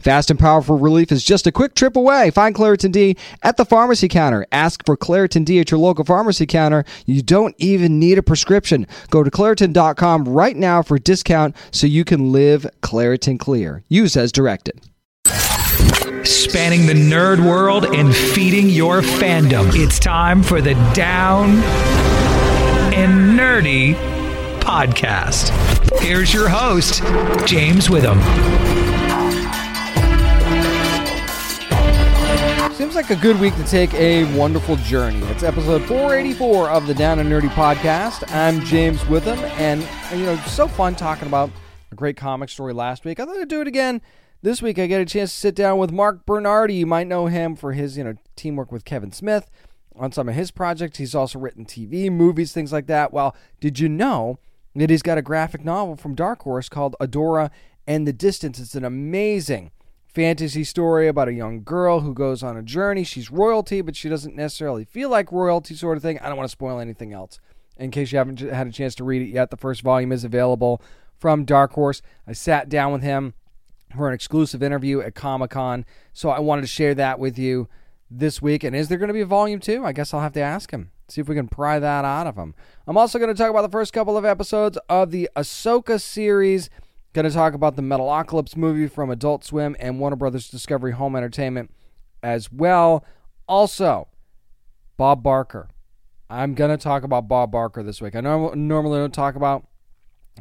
[0.00, 2.30] Fast and powerful relief is just a quick trip away.
[2.30, 4.46] Find Claritin D at the pharmacy counter.
[4.52, 6.84] Ask for Claritin D at your local pharmacy counter.
[7.06, 8.86] You don't even need a prescription.
[9.10, 13.82] Go to Claritin.com right now for a discount so you can live Claritin Clear.
[13.88, 14.80] Use as directed.
[16.24, 19.70] Spanning the nerd world and feeding your fandom.
[19.74, 21.50] It's time for the Down
[22.92, 23.94] and Nerdy
[24.60, 25.50] podcast.
[26.00, 27.02] Here's your host,
[27.46, 28.18] James Witham.
[32.88, 35.18] Seems like a good week to take a wonderful journey.
[35.26, 38.24] It's episode 484 of the Down and Nerdy podcast.
[38.34, 39.82] I'm James Witham, and
[40.18, 41.50] you know, so fun talking about
[41.92, 43.20] a great comic story last week.
[43.20, 44.00] I thought I'd do it again
[44.40, 44.78] this week.
[44.78, 46.78] I get a chance to sit down with Marc Bernardin.
[46.78, 49.50] You might know him for his, you know, teamwork with Kevin Smith
[49.94, 50.96] on some of his projects.
[50.96, 53.12] He's also written TV, movies, things like that.
[53.12, 54.38] Well, did you know
[54.74, 57.50] that he's got a graphic novel from Dark Horse called Adora
[57.86, 58.58] and the Distance?
[58.58, 59.72] It's an amazing
[60.12, 63.04] fantasy story about a young girl who goes on a journey.
[63.04, 66.18] She's royalty, but she doesn't necessarily feel like royalty, sort of thing.
[66.18, 67.38] I don't want to spoil anything else.
[67.76, 70.24] In case you haven't had a chance to read it yet, the first volume is
[70.24, 70.82] available
[71.18, 72.02] from Dark Horse.
[72.26, 73.34] I sat down with him
[73.96, 77.68] for an exclusive interview at Comic Con, so I wanted to share that with you
[78.10, 78.64] this week.
[78.64, 79.84] And is there going to be a volume two?
[79.84, 80.90] I guess I'll have to ask him.
[81.08, 82.54] See if we can pry that out of him.
[82.86, 86.68] I'm also going to talk about the first couple of episodes of the Ahsoka series.
[87.14, 91.16] Going to talk about the Metalocalypse movie from Adult Swim and Warner Brothers Discovery Home
[91.16, 91.70] Entertainment
[92.22, 93.04] as well.
[93.48, 94.08] Also,
[94.96, 95.68] Bob Barker.
[96.28, 98.14] I'm going to talk about Bob Barker this week.
[98.14, 99.66] I normally don't talk about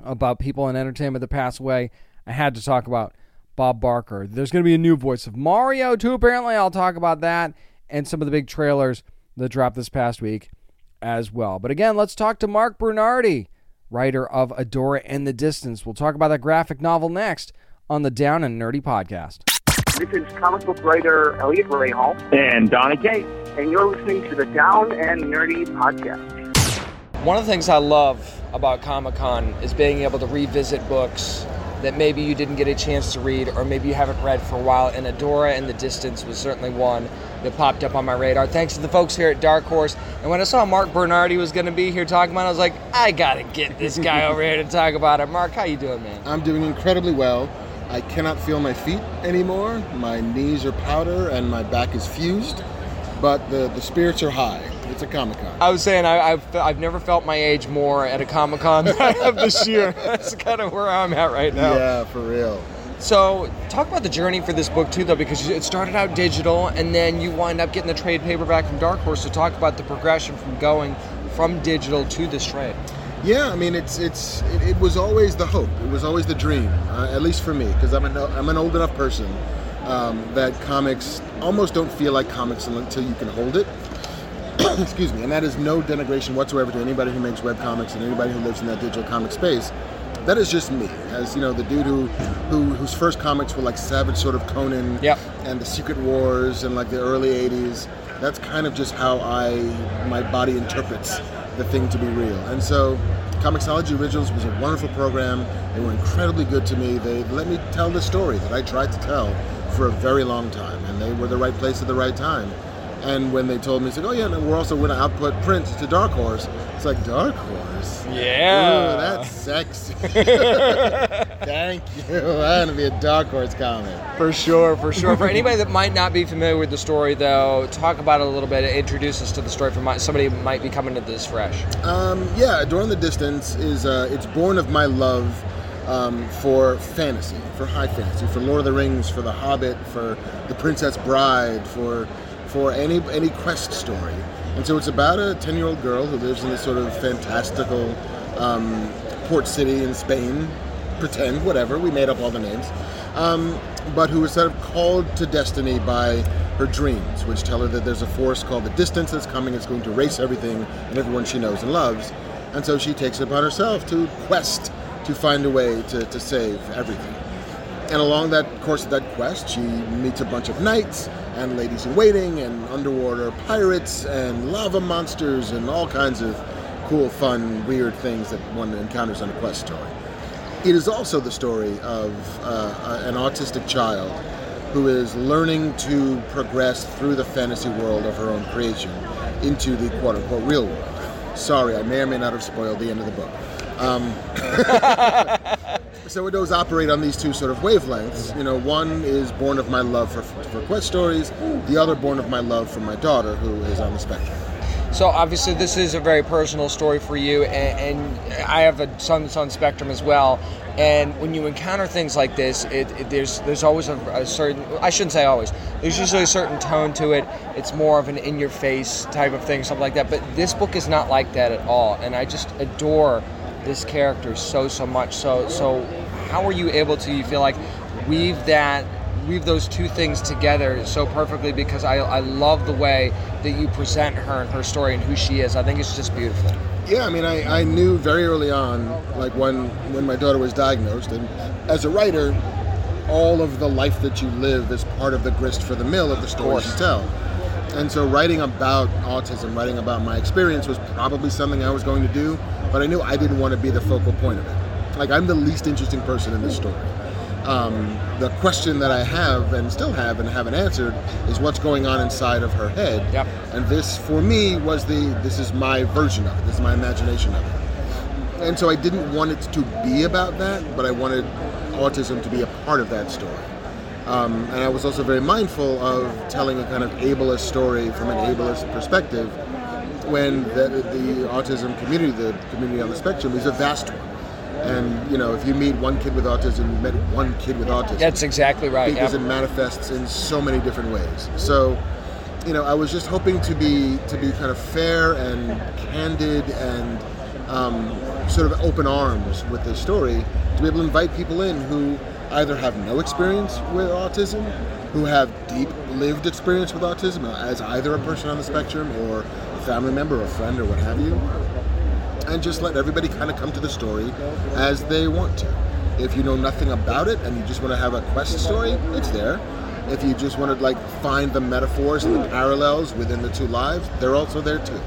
[0.04, 1.90] about people in entertainment that pass away.
[2.28, 3.16] I had to talk about
[3.56, 4.28] Bob Barker.
[4.30, 6.14] There's going to be a new voice of Mario too.
[6.14, 7.54] Apparently, I'll talk about that
[7.90, 9.02] and some of the big trailers
[9.38, 10.52] that dropped this past week
[11.02, 11.58] as well.
[11.60, 13.48] But again, let's talk to Marc Bernardin
[13.90, 15.86] writer of Adora and the Distance.
[15.86, 17.54] We'll talk about that graphic novel next
[17.90, 19.40] on the Down and Nerdy podcast.
[19.98, 22.22] This is comic book writer Elliot Rahal.
[22.34, 23.28] And Donny Cates.
[23.58, 26.84] And you're listening to the Down and Nerdy podcast.
[27.24, 31.46] One of the things I love about Comic Con is being able to revisit books
[31.82, 34.56] that maybe you didn't get a chance to read or maybe you haven't read for
[34.56, 34.88] a while.
[34.90, 37.10] And Adora and the Distance was certainly one
[37.44, 38.48] that popped up on my radar.
[38.48, 39.96] Thanks to the folks here at Dark Horse.
[40.22, 42.50] And when I saw Marc Bernardin was going to be here talking about it, I
[42.50, 45.28] was like, I got to get this guy over here to talk about it.
[45.28, 46.22] Marc, how you doing, man?
[46.26, 47.50] I'm doing incredibly well.
[47.90, 49.80] I cannot feel my feet anymore.
[49.96, 52.64] My knees are powder and my back is fused,
[53.22, 54.62] but the, the spirits are high.
[54.90, 55.58] It's a Comic Con.
[55.62, 58.86] I was saying I, have I've never felt my age more at a Comic Con
[58.86, 59.92] than I have this year.
[60.04, 61.76] That's kind of where I'm at right now.
[61.76, 62.62] Yeah, for real.
[63.00, 66.68] So, talk about the journey for this book too, though, because it started out digital,
[66.70, 69.22] and then you wind up getting the trade paperback from Dark Horse.
[69.22, 70.96] So, talk about the progression from going
[71.36, 72.76] from digital to this trade.
[73.24, 75.70] Yeah, I mean, it's it's it, it was always the hope.
[75.84, 78.58] It was always the dream, uh, at least for me, because I'm an I'm an
[78.58, 79.32] old enough person
[79.84, 83.68] um, that comics almost don't feel like comics until you can hold it.
[84.80, 88.04] Excuse me, and that is no denigration whatsoever to anybody who makes web comics and
[88.04, 89.72] anybody who lives in that digital comic space
[90.28, 92.08] that is just me, as you know, the dude who,
[92.50, 95.18] who whose first comics were like Savage Sword of Conan, yep.
[95.46, 97.88] and the Secret Wars, and like the early '80s.
[98.20, 99.56] That's kind of just how I
[100.10, 101.20] my body interprets
[101.56, 102.38] the thing to be real.
[102.48, 102.98] And so,
[103.40, 105.46] comiXology Originals was a wonderful program.
[105.74, 106.98] They were incredibly good to me.
[106.98, 109.34] They let me tell the story that I tried to tell
[109.78, 112.52] for a very long time, and they were the right place at the right time.
[113.04, 115.42] And when they told me, it's like, oh yeah, and we're also going to output
[115.44, 116.50] prints to Dark Horse.
[116.76, 117.57] It's like Dark Horse.
[118.08, 119.94] Yeah, Ooh, that's sexy.
[121.46, 122.18] Thank you.
[122.18, 123.96] I want to be a Dark Horse comic.
[124.18, 125.16] For sure, for sure.
[125.18, 128.30] for anybody that might not be familiar with the story, though, talk about it a
[128.30, 128.64] little bit.
[128.76, 131.64] Introduce us to the story for somebody who might be coming to this fresh.
[131.84, 135.44] Um, yeah, Adora and the Distance is uh, it's born of my love.
[135.88, 140.18] Um, for fantasy, for high fantasy, for Lord of the Rings, for The Hobbit, for
[140.50, 142.10] The Princess Bride, for
[142.48, 144.14] for any any quest story.
[144.58, 146.92] And so it's about a 10 year old girl who lives in this sort of
[146.98, 147.96] fantastical
[148.40, 148.92] um,
[149.26, 150.48] port city in Spain.
[150.98, 152.66] Pretend, whatever, we made up all the names.
[153.14, 153.60] Um,
[153.94, 156.22] but who is sort of called to destiny by
[156.58, 159.68] her dreams, which tell her that there's a force called the distance that's coming, it's
[159.68, 162.12] going to erase everything and everyone she knows and loves.
[162.54, 164.72] And so she takes it upon herself to quest
[165.06, 167.14] to find a way to, to save everything.
[167.92, 171.86] And along that course of that quest, she meets a bunch of knights and ladies
[171.86, 176.36] in waiting and underwater pirates and lava monsters and all kinds of
[176.88, 179.90] cool, fun, weird things that one encounters on a quest story.
[180.66, 182.12] It is also the story of
[182.44, 184.12] uh, an autistic child
[184.74, 188.92] who is learning to progress through the fantasy world of her own creation
[189.44, 191.38] into the quote unquote real world.
[191.38, 193.30] Sorry, I may or may not have spoiled the end of the book.
[193.80, 194.12] Um,
[196.08, 198.36] so it does operate on these two sort of wavelengths.
[198.38, 201.32] You know, one is born of my love for, for quest stories,
[201.68, 204.38] the other born of my love for my daughter, who is on the spectrum.
[204.94, 209.00] So obviously, this is a very personal story for you, and, and I have a
[209.00, 210.40] son that's on spectrum as well.
[210.78, 214.64] And when you encounter things like this, it, it, there's there's always a, a, certain
[214.80, 215.52] I shouldn't say always.
[215.82, 217.26] There's usually a certain tone to it.
[217.56, 220.10] It's more of an in-your-face type of thing, something like that.
[220.10, 223.22] But this book is not like that at all, and I just adore
[223.68, 225.14] this character so so much.
[225.14, 225.84] So so,
[226.30, 227.14] how are you able to?
[227.14, 227.56] You feel like
[228.08, 228.86] weave that
[229.28, 233.12] weave those two things together so perfectly because I, I love the way
[233.44, 235.56] that you present her and her story and who she is.
[235.56, 236.50] I think it's just beautiful.
[236.88, 238.88] Yeah, I mean, I, I knew very early on,
[239.18, 241.28] like when when my daughter was diagnosed, and
[241.70, 242.34] as a writer,
[243.10, 246.12] all of the life that you live is part of the grist for the mill
[246.12, 247.02] of the stories you tell.
[247.74, 252.08] And so, writing about autism, writing about my experience was probably something I was going
[252.08, 252.40] to do,
[252.72, 254.98] but I knew I didn't want to be the focal point of it.
[254.98, 256.76] Like, I'm the least interesting person in this story.
[257.44, 260.94] Um, the question that I have and still have and haven't answered
[261.30, 263.14] is what's going on inside of her head.
[263.14, 263.28] Yep.
[263.54, 266.46] And this, for me, was the this is my version of it.
[266.46, 268.42] This is my imagination of it.
[268.42, 271.24] And so I didn't want it to be about that, but I wanted
[271.72, 273.32] autism to be a part of that story.
[274.08, 278.10] Um, and I was also very mindful of telling a kind of ableist story from
[278.10, 279.32] an ableist perspective
[280.08, 284.00] when the, the autism community, the community on the spectrum, is a vast one.
[284.64, 287.68] And you know, if you meet one kid with autism, you met one kid with
[287.68, 288.00] autism.
[288.00, 288.94] That's exactly right.
[288.94, 291.30] Because it manifests in so many different ways.
[291.38, 291.78] So,
[292.46, 296.50] you know, I was just hoping to be to be kind of fair and candid
[296.50, 297.00] and
[297.50, 297.90] um,
[298.30, 300.24] sort of open arms with this story
[300.56, 301.98] to be able to invite people in who
[302.32, 304.44] either have no experience with autism,
[304.92, 309.24] who have deep lived experience with autism as either a person on the spectrum or
[309.68, 311.14] family member or friend or what have you
[312.32, 314.10] and just let everybody kind of come to the story
[314.56, 315.48] as they want to.
[316.00, 318.72] If you know nothing about it and you just want to have a quest story,
[318.96, 319.42] it's there.
[319.90, 323.48] If you just want to like find the metaphors and the parallels within the two
[323.48, 324.80] lives, they're also there too.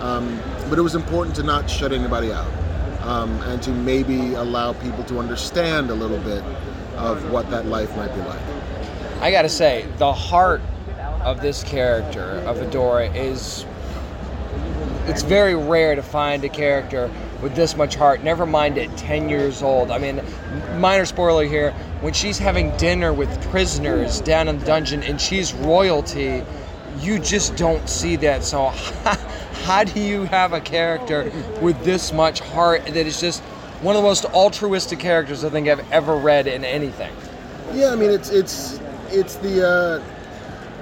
[0.00, 2.52] Um, but it was important to not shut anybody out
[3.02, 6.42] um, and to maybe allow people to understand a little bit
[6.96, 8.40] of what that life might be like.
[9.20, 10.62] I gotta say, the heart
[11.22, 13.64] of this character of Adora is
[15.08, 17.10] it's very rare to find a character
[17.40, 18.24] with this much heart.
[18.24, 19.90] Never mind at 10 years old.
[19.90, 20.20] I mean,
[20.78, 21.72] minor spoiler here.
[22.00, 26.42] When she's having dinner with prisoners down in the dungeon and she's royalty,
[26.98, 28.42] you just don't see that.
[28.42, 28.68] So,
[29.64, 31.30] how do you have a character
[31.60, 33.42] with this much heart that is just
[33.82, 37.14] one of the most altruistic characters I think I've ever read in anything?
[37.74, 39.68] Yeah, I mean, it's it's it's the.
[39.68, 40.02] Uh,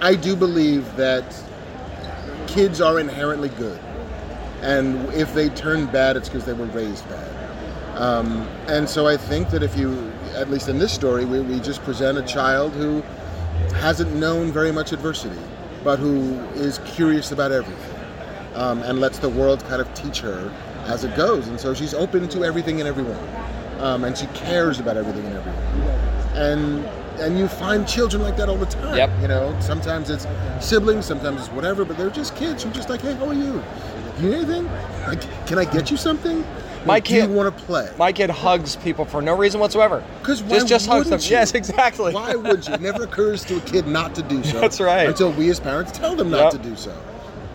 [0.00, 1.24] I do believe that
[2.46, 3.80] kids are inherently good
[4.64, 7.98] and if they turn bad, it's because they were raised bad.
[7.98, 11.60] Um, and so I think that if you, at least in this story, we, we
[11.60, 13.02] just present a child who
[13.74, 15.38] hasn't known very much adversity,
[15.84, 18.00] but who is curious about everything,
[18.54, 20.52] um, and lets the world kind of teach her
[20.86, 21.46] as it goes.
[21.46, 23.18] And so she's open to everything and everyone,
[23.78, 25.62] um, and she cares about everything and everyone.
[26.34, 26.84] And
[27.20, 28.96] and you find children like that all the time.
[28.96, 29.10] Yep.
[29.22, 30.26] You know, sometimes it's
[30.60, 33.62] siblings, sometimes it's whatever, but they're just kids who just like, hey, how are you?
[34.20, 34.66] You need anything?
[35.06, 36.40] Like, can I get you something?
[36.86, 37.90] My Like, kid- Do you want to play?
[37.98, 40.04] My kid hugs people for no reason whatsoever.
[40.20, 41.18] Because why just just hugs them.
[41.20, 41.28] you?
[41.30, 42.12] Yes, exactly.
[42.12, 42.74] Why would you?
[42.74, 44.60] It never occurs to a kid not to do so.
[44.60, 45.08] That's right.
[45.08, 46.62] Until we as parents tell them not Yep.
[46.62, 46.94] to do so.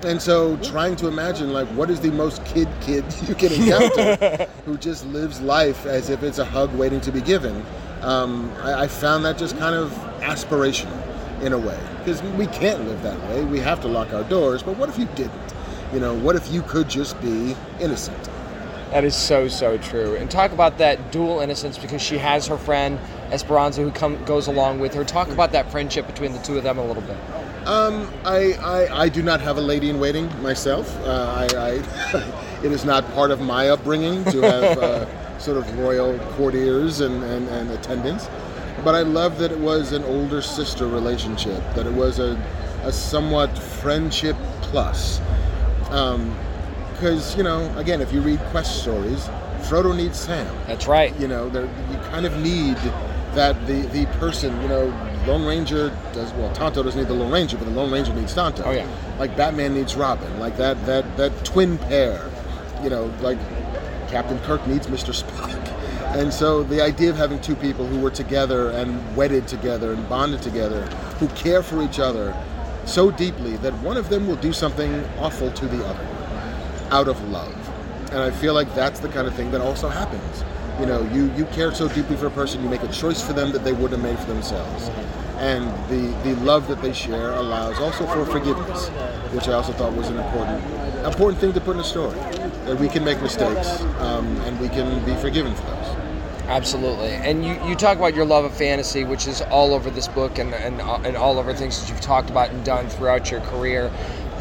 [0.04, 4.48] And so, trying to imagine like what is the most kid kid you can encounter
[4.66, 7.64] who just lives life as if it's a hug waiting to be given.
[8.02, 10.98] Um, I, I found that just kind of aspirational
[11.44, 13.44] in a way because we can't live that way.
[13.44, 14.64] We have to lock our doors.
[14.64, 15.49] But what if you didn't?
[15.94, 18.30] You know, what if you could just be innocent?
[18.92, 20.16] That is so so true.
[20.16, 23.00] And talk about that dual innocence because she has her friend
[23.32, 25.04] Esperanza who come goes along with her.
[25.04, 27.18] Talk about that friendship between the two of them a little bit.
[27.68, 30.96] Um, I, I, I do not have a lady in waiting myself.
[31.06, 35.78] Uh, I, I it is not part of my upbringing to have uh, sort of
[35.78, 38.28] royal courtiers and, and, and attendants.
[38.84, 42.42] But I love that it was an older sister relationship, that it was a,
[42.84, 45.20] a somewhat friendship plus.
[45.92, 46.36] Um,
[46.94, 49.30] because, you know, again, if you read quest stories,
[49.62, 50.54] Frodo needs Sam.
[50.68, 51.18] That's right.
[51.18, 52.76] You know, you kind of need
[53.36, 54.86] that the, the person, you know,
[55.26, 56.54] Lone Ranger does well.
[56.54, 58.64] Tonto doesn't need the Lone Ranger, but the Lone Ranger needs Tonto.
[58.66, 58.90] Oh, yeah.
[59.18, 60.40] Like Batman needs Robin.
[60.40, 62.30] Like that that that twin pair.
[62.84, 63.38] You know, like
[64.10, 65.14] Captain Kirk needs Mr.
[65.14, 65.76] Spock.
[66.10, 70.10] And so the idea of having two people who were together and wedded together and
[70.10, 70.82] bonded together,
[71.20, 72.36] who care for each other
[72.90, 76.08] so deeply that one of them will do something awful to the other
[76.92, 77.56] out of love.
[78.12, 80.44] And I feel like that's the kind of thing that also happens.
[80.80, 83.34] You know, you, you care so deeply for a person, you make a choice for
[83.34, 84.90] them that they wouldn't have made for themselves.
[85.38, 88.88] And the, the love that they share allows also for forgiveness,
[89.34, 90.64] which I also thought was an important
[91.06, 92.18] important thing to put in a story.
[92.66, 95.79] That we can make mistakes um, and we can be forgiven for those.
[96.50, 97.10] Absolutely.
[97.10, 100.40] And you, you talk about your love of fantasy, which is all over this book
[100.40, 103.42] and, and, uh, and all over things that you've talked about and done throughout your
[103.42, 103.90] career.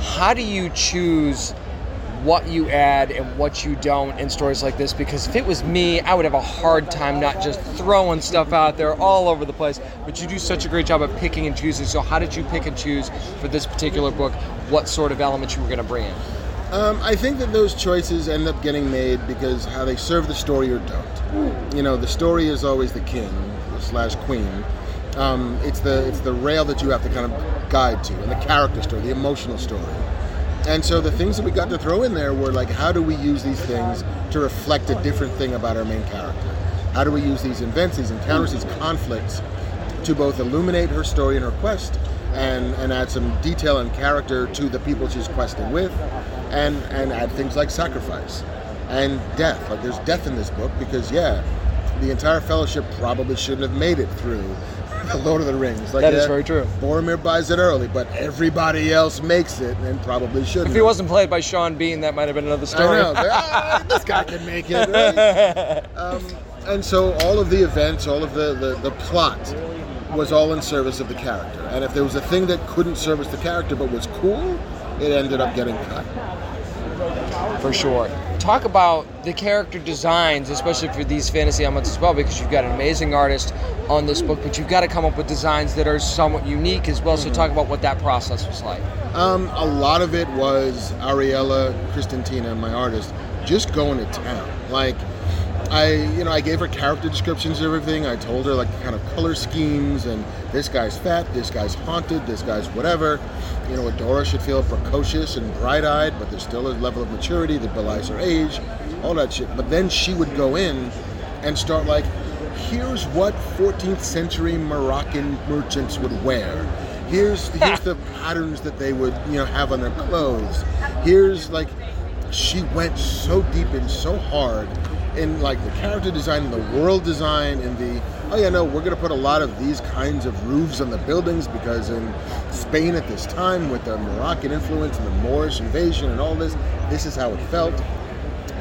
[0.01, 1.53] How do you choose
[2.23, 4.95] what you add and what you don't in stories like this?
[4.95, 8.55] Because if it was me, I would have a hard time not just throwing stuff
[8.55, 9.79] out there all over the place.
[10.07, 11.85] But you do such a great job of picking and choosing.
[11.85, 14.33] So, how did you pick and choose for this particular book
[14.71, 16.15] what sort of elements you were going to bring in?
[16.71, 20.35] Um, I think that those choices end up getting made because how they serve the
[20.35, 21.75] story or don't.
[21.75, 23.31] You know, the story is always the king
[23.81, 24.65] slash queen.
[25.17, 28.31] Um, it's the it's the rail that you have to kind of guide to, and
[28.31, 29.83] the character story, the emotional story.
[30.67, 33.03] And so the things that we got to throw in there were like, how do
[33.03, 36.55] we use these things to reflect a different thing about our main character?
[36.93, 39.41] How do we use these events, these encounters, these conflicts
[40.05, 41.99] to both illuminate her story and her quest
[42.33, 45.93] and, and add some detail and character to the people she's questing with
[46.51, 48.43] and, and add things like sacrifice
[48.89, 49.69] and death.
[49.71, 51.43] Like there's death in this book because, yeah,
[52.01, 54.43] the entire fellowship probably shouldn't have made it through
[55.13, 55.95] the Lord of the Rings.
[55.95, 56.67] Like, That is yeah, very true.
[56.81, 60.69] Boromir buys it early, but everybody else makes it and probably shouldn't.
[60.71, 62.99] If he wasn't played by Sean Bean, that might have been another I story.
[62.99, 63.15] know.
[63.17, 64.89] Ah, this guy can make it.
[64.89, 65.85] Right?
[65.99, 66.25] Um,
[66.67, 69.39] and so all of the events, all of the, the, the plot
[70.15, 71.61] was all in service of the character.
[71.73, 74.59] And if there was a thing that couldn't service the character but was cool,
[75.01, 76.05] it ended up getting cut.
[77.61, 78.09] for sure.
[78.39, 82.65] Talk about the character designs, especially for these fantasy elements as well, because you've got
[82.65, 83.53] an amazing artist
[83.89, 86.89] on this book, but you've got to come up with designs that are somewhat unique
[86.89, 87.17] as well.
[87.17, 88.83] So talk about what that process was like.
[89.15, 93.13] Um, a lot of it was Ariela Kristantina, my artist,
[93.45, 94.49] just going to town.
[94.71, 94.97] Like,
[95.71, 98.07] I, you know, I gave her character descriptions and everything.
[98.07, 102.27] I told her like kind of color schemes and this guy's fat, this guy's haunted,
[102.27, 103.21] this guy's whatever.
[103.69, 107.59] You know, Adora should feel precocious and bright-eyed, but there's still a level of maturity
[107.59, 108.61] that belies her age,
[109.03, 109.55] all that shit.
[109.57, 110.91] But then she would go in
[111.43, 112.07] and start like,
[112.71, 116.65] here's what 14th century Moroccan merchants would wear.
[117.09, 120.65] Here's here's the patterns that they would you know have on their clothes.
[121.03, 121.69] Here's like
[122.31, 124.69] she went so deep and so hard
[125.19, 128.83] in like the character design and the world design and the oh yeah no we're
[128.83, 132.15] gonna put a lot of these kinds of roofs on the buildings because in
[132.51, 136.55] Spain at this time with the Moroccan influence and the Moorish invasion and all this
[136.89, 137.75] this is how it felt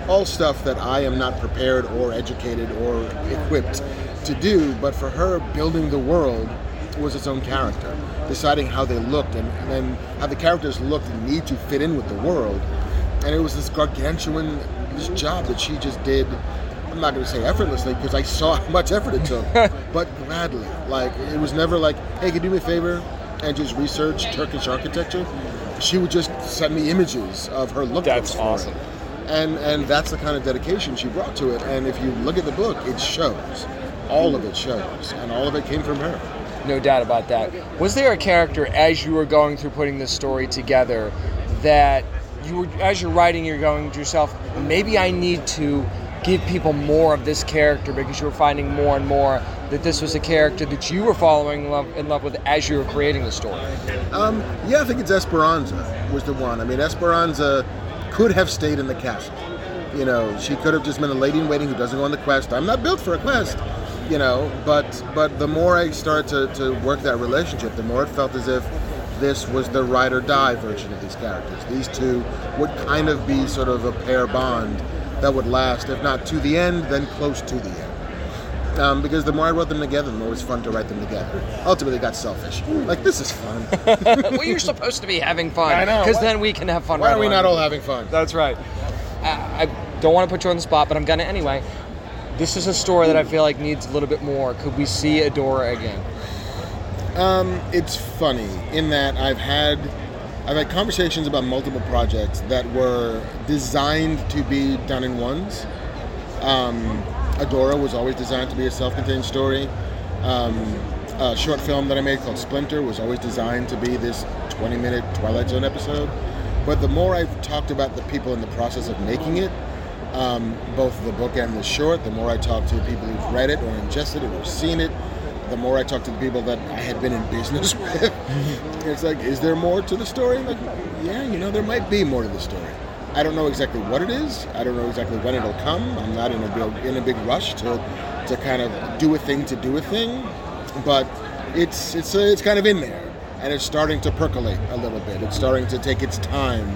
[0.07, 3.83] all stuff that I am not prepared or educated or equipped
[4.25, 6.49] to do, but for her, building the world
[6.97, 7.95] was its own character,
[8.27, 11.95] deciding how they looked and, and how the characters looked and need to fit in
[11.95, 12.59] with the world.
[13.25, 14.59] And it was this gargantuan
[14.97, 16.27] this job that she just did.
[16.91, 19.45] I'm not going to say effortlessly because I saw how much effort it took,
[19.93, 20.67] but gladly.
[20.87, 23.03] Like it was never like, "Hey, can you do me a favor
[23.43, 25.25] and just research Turkish architecture?"
[25.79, 28.05] She would just send me images of her lookbooks.
[28.05, 28.73] That's for it awesome.
[29.27, 32.37] and and that's the kind of dedication she brought to it and if you look
[32.37, 33.67] at the book it shows
[34.09, 36.19] all of it shows and all of it came from her
[36.65, 37.51] No doubt about that.
[37.79, 41.11] Was there a character as you were going through putting this story together
[41.61, 42.03] that
[42.45, 45.85] you were, as you're writing, you're going to yourself, maybe I need to
[46.23, 50.01] give people more of this character because you were finding more and more that this
[50.01, 52.83] was a character that you were following in love, in love with as you were
[52.85, 53.61] creating the story.
[54.11, 55.75] um, yeah i think it's esperanza
[56.11, 56.59] was the one.
[56.61, 57.65] I mean esperanza
[58.11, 59.35] could have stayed in the castle.
[59.95, 62.11] You know she could have just been a lady in waiting who doesn't go on
[62.11, 62.53] the quest.
[62.53, 63.57] I'm not built for a quest
[64.09, 68.03] you know but but the more i started to, to work that relationship the more
[68.03, 68.63] it felt as if
[69.19, 72.23] this was the ride or die version of these characters these two
[72.57, 74.77] would kind of be sort of a pair bond
[75.21, 79.23] that would last if not to the end then close to the end Um, because
[79.25, 81.41] the more I wrote them together, the more it was fun to write them together.
[81.65, 82.61] Ultimately, it got selfish.
[82.85, 83.65] Like this is fun.
[84.05, 85.71] well, you're supposed to be having fun.
[85.73, 86.05] I know.
[86.05, 86.99] Because then we can have fun.
[86.99, 87.37] Why right are we along.
[87.37, 88.07] not all having fun?
[88.11, 88.55] That's right.
[89.23, 91.63] I, I don't want to put you on the spot, but I'm gonna anyway.
[92.37, 94.53] This is a story that I feel like needs a little bit more.
[94.53, 95.99] Could we see Adora again?
[97.17, 99.79] Um, it's funny in that I've had
[100.45, 105.65] I've had conversations about multiple projects that were designed to be done in ones.
[106.41, 106.77] Um,
[107.39, 109.67] Adora was always designed to be a self-contained story.
[110.21, 110.55] Um,
[111.17, 115.15] a short film that I made called Splinter was always designed to be this 20-minute
[115.15, 116.09] Twilight Zone episode.
[116.67, 119.51] But the more I've talked about the people in the process of making it,
[120.13, 123.49] um, both the book and the short, the more I talk to people who've read
[123.49, 124.91] it or ingested it or seen it,
[125.49, 128.13] the more I talk to the people that I had been in business with.
[128.85, 130.39] it's like, is there more to the story?
[130.39, 130.57] Like,
[131.03, 132.73] yeah, you know, there might be more to the story.
[133.13, 134.45] I don't know exactly what it is.
[134.53, 135.97] I don't know exactly when it'll come.
[135.97, 137.81] I'm not in a big, in a big rush to
[138.27, 140.27] to kind of do a thing to do a thing,
[140.85, 141.07] but
[141.55, 144.99] it's it's uh, it's kind of in there, and it's starting to percolate a little
[144.99, 145.23] bit.
[145.23, 146.69] It's starting to take its time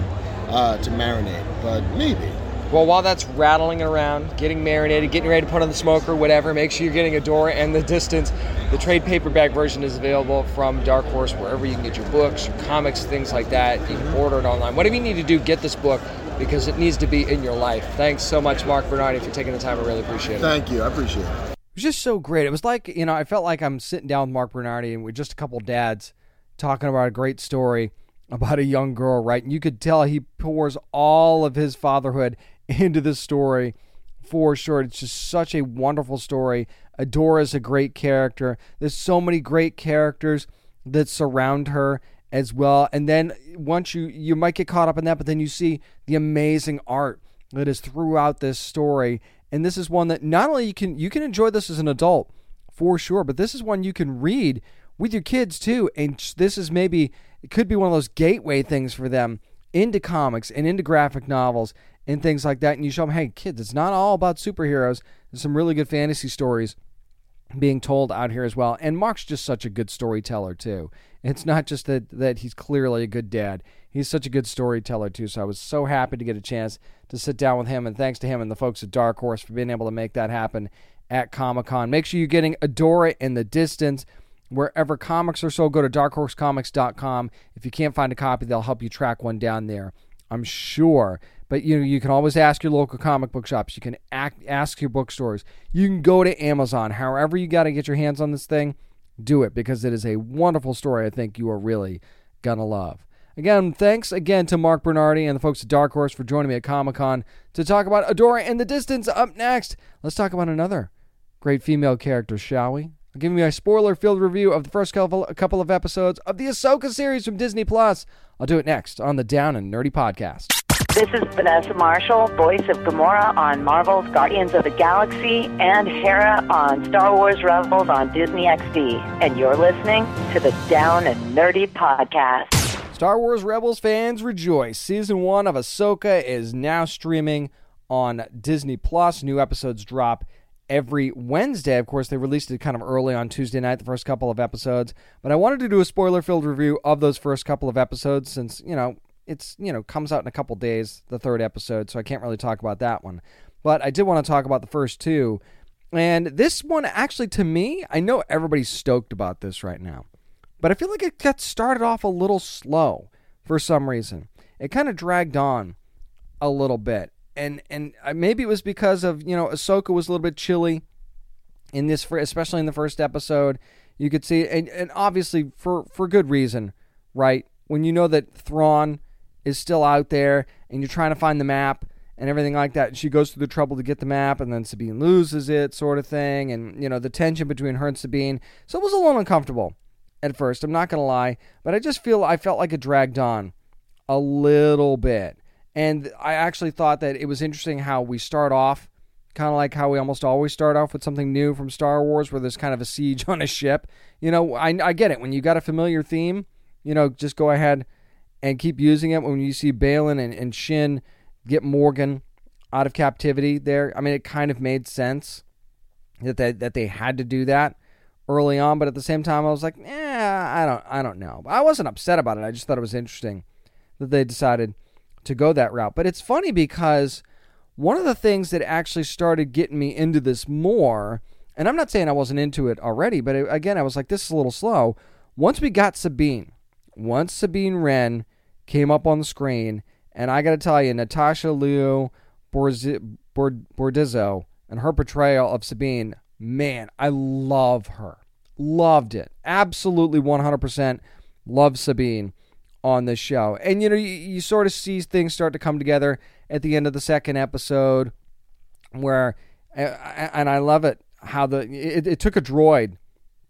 [0.48, 2.30] uh, to marinate, but maybe.
[2.72, 6.54] Well, while that's rattling around, getting marinated, getting ready to put on the smoker, whatever,
[6.54, 8.32] make sure you're getting Adora and the Distance.
[8.70, 12.46] The trade paperback version is available from Dark Horse wherever you can get your books,
[12.46, 13.78] your comics, things like that.
[13.90, 14.74] You can order it online.
[14.74, 16.00] Whatever you need to do, get this book
[16.38, 17.86] because it needs to be in your life.
[17.96, 19.78] Thanks so much, Marc Bernardin, for taking the time.
[19.78, 20.40] I really appreciate it.
[20.40, 20.80] Thank you.
[20.80, 21.50] I appreciate it.
[21.50, 22.46] It was just so great.
[22.46, 25.04] It was like, you know, I felt like I'm sitting down with Marc Bernardin and
[25.04, 26.14] we're just a couple dads
[26.56, 27.92] talking about a great story
[28.32, 29.42] about a young girl, right?
[29.42, 32.38] And you could tell he pours all of his fatherhood
[32.80, 33.74] into this story
[34.22, 34.80] for sure.
[34.80, 36.68] It's just such a wonderful story.
[36.98, 38.56] Adora's a great character.
[38.78, 40.46] There's so many great characters
[40.86, 42.00] that surround her
[42.30, 42.88] as well.
[42.92, 45.80] And then once you you might get caught up in that, but then you see
[46.06, 47.20] the amazing art
[47.52, 49.20] that is throughout this story.
[49.50, 51.88] And this is one that not only you can you can enjoy this as an
[51.88, 52.30] adult
[52.72, 54.62] for sure, but this is one you can read
[54.98, 55.90] with your kids too.
[55.96, 57.12] And this is maybe
[57.42, 59.40] it could be one of those gateway things for them
[59.72, 61.74] into comics and into graphic novels
[62.06, 62.76] and things like that.
[62.76, 65.02] And you show them, hey, kids, it's not all about superheroes.
[65.30, 66.76] There's some really good fantasy stories
[67.58, 68.76] being told out here as well.
[68.80, 70.90] And Marc's just such a good storyteller too.
[71.22, 73.62] It's not just that that he's clearly a good dad.
[73.88, 75.28] He's such a good storyteller too.
[75.28, 77.96] So I was so happy to get a chance to sit down with him and
[77.96, 80.30] thanks to him and the folks at Dark Horse for being able to make that
[80.30, 80.70] happen
[81.10, 81.90] at Comic-Con.
[81.90, 84.06] Make sure you're getting Adora in the distance
[84.48, 85.72] wherever comics are sold.
[85.72, 87.30] Go to darkhorsecomics.com.
[87.54, 89.92] If you can't find a copy, they'll help you track one down there.
[90.30, 91.20] I'm sure.
[91.52, 93.76] But you know, you can always ask your local comic book shops.
[93.76, 95.44] You can act, ask your bookstores.
[95.70, 96.92] You can go to Amazon.
[96.92, 98.74] However, you got to get your hands on this thing,
[99.22, 101.04] do it because it is a wonderful story.
[101.04, 102.00] I think you are really
[102.40, 103.04] gonna love.
[103.36, 106.54] Again, thanks again to Marc Bernardin and the folks at Dark Horse for joining me
[106.54, 109.06] at Comic Con to talk about Adora in the Distance.
[109.06, 110.90] Up next, let's talk about another
[111.40, 112.84] great female character, shall we?
[112.84, 116.46] I'll give you a spoiler-filled review of the first couple, couple of episodes of the
[116.46, 118.06] Ahsoka series from Disney Plus.
[118.40, 120.61] I'll do it next on the Down and Nerdy podcast.
[120.94, 126.46] This is Vanessa Marshall, voice of Gamora on Marvel's Guardians of the Galaxy and Hera
[126.50, 129.00] on Star Wars Rebels on Disney XD.
[129.22, 132.52] And you're listening to the Down and Nerdy Podcast.
[132.94, 134.78] Star Wars Rebels fans rejoice.
[134.78, 137.48] Season one of Ahsoka is now streaming
[137.88, 139.22] on Disney Plus.
[139.22, 140.26] New episodes drop
[140.68, 141.78] every Wednesday.
[141.78, 144.38] Of course, they released it kind of early on Tuesday night, the first couple of
[144.38, 144.92] episodes.
[145.22, 148.30] But I wanted to do a spoiler filled review of those first couple of episodes
[148.30, 148.96] since, you know,
[149.26, 152.22] it's, you know, comes out in a couple days, the third episode, so I can't
[152.22, 153.22] really talk about that one.
[153.62, 155.40] But I did want to talk about the first two.
[155.92, 160.06] And this one, actually, to me, I know everybody's stoked about this right now
[160.62, 163.10] but I feel like it got started off a little slow
[163.44, 164.28] for some reason.
[164.60, 165.74] It kind of dragged on
[166.40, 170.08] a little bit, and and uh, maybe it was because of you know Ahsoka was
[170.08, 170.82] a little bit chilly
[171.72, 173.58] in this, especially in the first episode.
[173.98, 176.72] You could see, and, and obviously for for good reason,
[177.12, 177.44] right?
[177.66, 179.00] When you know that Thrawn
[179.44, 181.84] is still out there, and you're trying to find the map
[182.18, 184.52] and everything like that, and she goes through the trouble to get the map, and
[184.52, 187.98] then Sabine loses it, sort of thing, and you know the tension between her and
[187.98, 188.40] Sabine.
[188.66, 189.74] So it was a little uncomfortable
[190.22, 190.62] at first.
[190.62, 193.52] I'm not gonna lie, but I just feel I felt like it dragged on
[194.08, 195.38] a little bit,
[195.74, 198.88] and I actually thought that it was interesting how we start off,
[199.34, 202.30] kind of like how we almost always start off with something new from Star Wars,
[202.30, 203.88] where there's kind of a siege on a ship.
[204.20, 206.46] You know, I I get it when you got a familiar theme,
[206.84, 207.86] you know, just go ahead
[208.42, 209.22] and keep using it.
[209.22, 211.02] When you see Baylan and, and Shin
[211.46, 212.22] get Morgan
[212.72, 215.44] out of captivity, there, I mean, it kind of made sense
[216.20, 217.76] that they, that they had to do that
[218.28, 221.18] early on, but at the same time, I was like, eh, I don't, I don't
[221.18, 221.42] know.
[221.46, 222.44] I wasn't upset about it.
[222.44, 223.44] I just thought it was interesting
[223.98, 224.74] that they decided
[225.24, 225.94] to go that route.
[225.94, 227.22] But it's funny because
[227.76, 231.22] one of the things that actually started getting me into this more
[231.56, 234.08] and I'm not saying I wasn't into it already, but it, again, I was like,
[234.08, 234.96] this is a little slow.
[235.36, 236.52] Once we got Sabine,
[236.96, 238.24] once Sabine Wren
[238.66, 242.10] came up on the screen, and I got to tell you, Natasha Liu
[242.52, 248.18] Borz- Bord- Bordizzo and her portrayal of Sabine, man, I love her.
[248.58, 249.32] Loved it.
[249.44, 251.00] Absolutely 100%
[251.46, 252.32] love Sabine
[252.84, 253.56] on this show.
[253.62, 256.18] And, you know, you, you sort of see things start to come together
[256.50, 258.12] at the end of the second episode
[258.92, 259.36] where,
[259.74, 262.96] and I love it, how the, it, it took a droid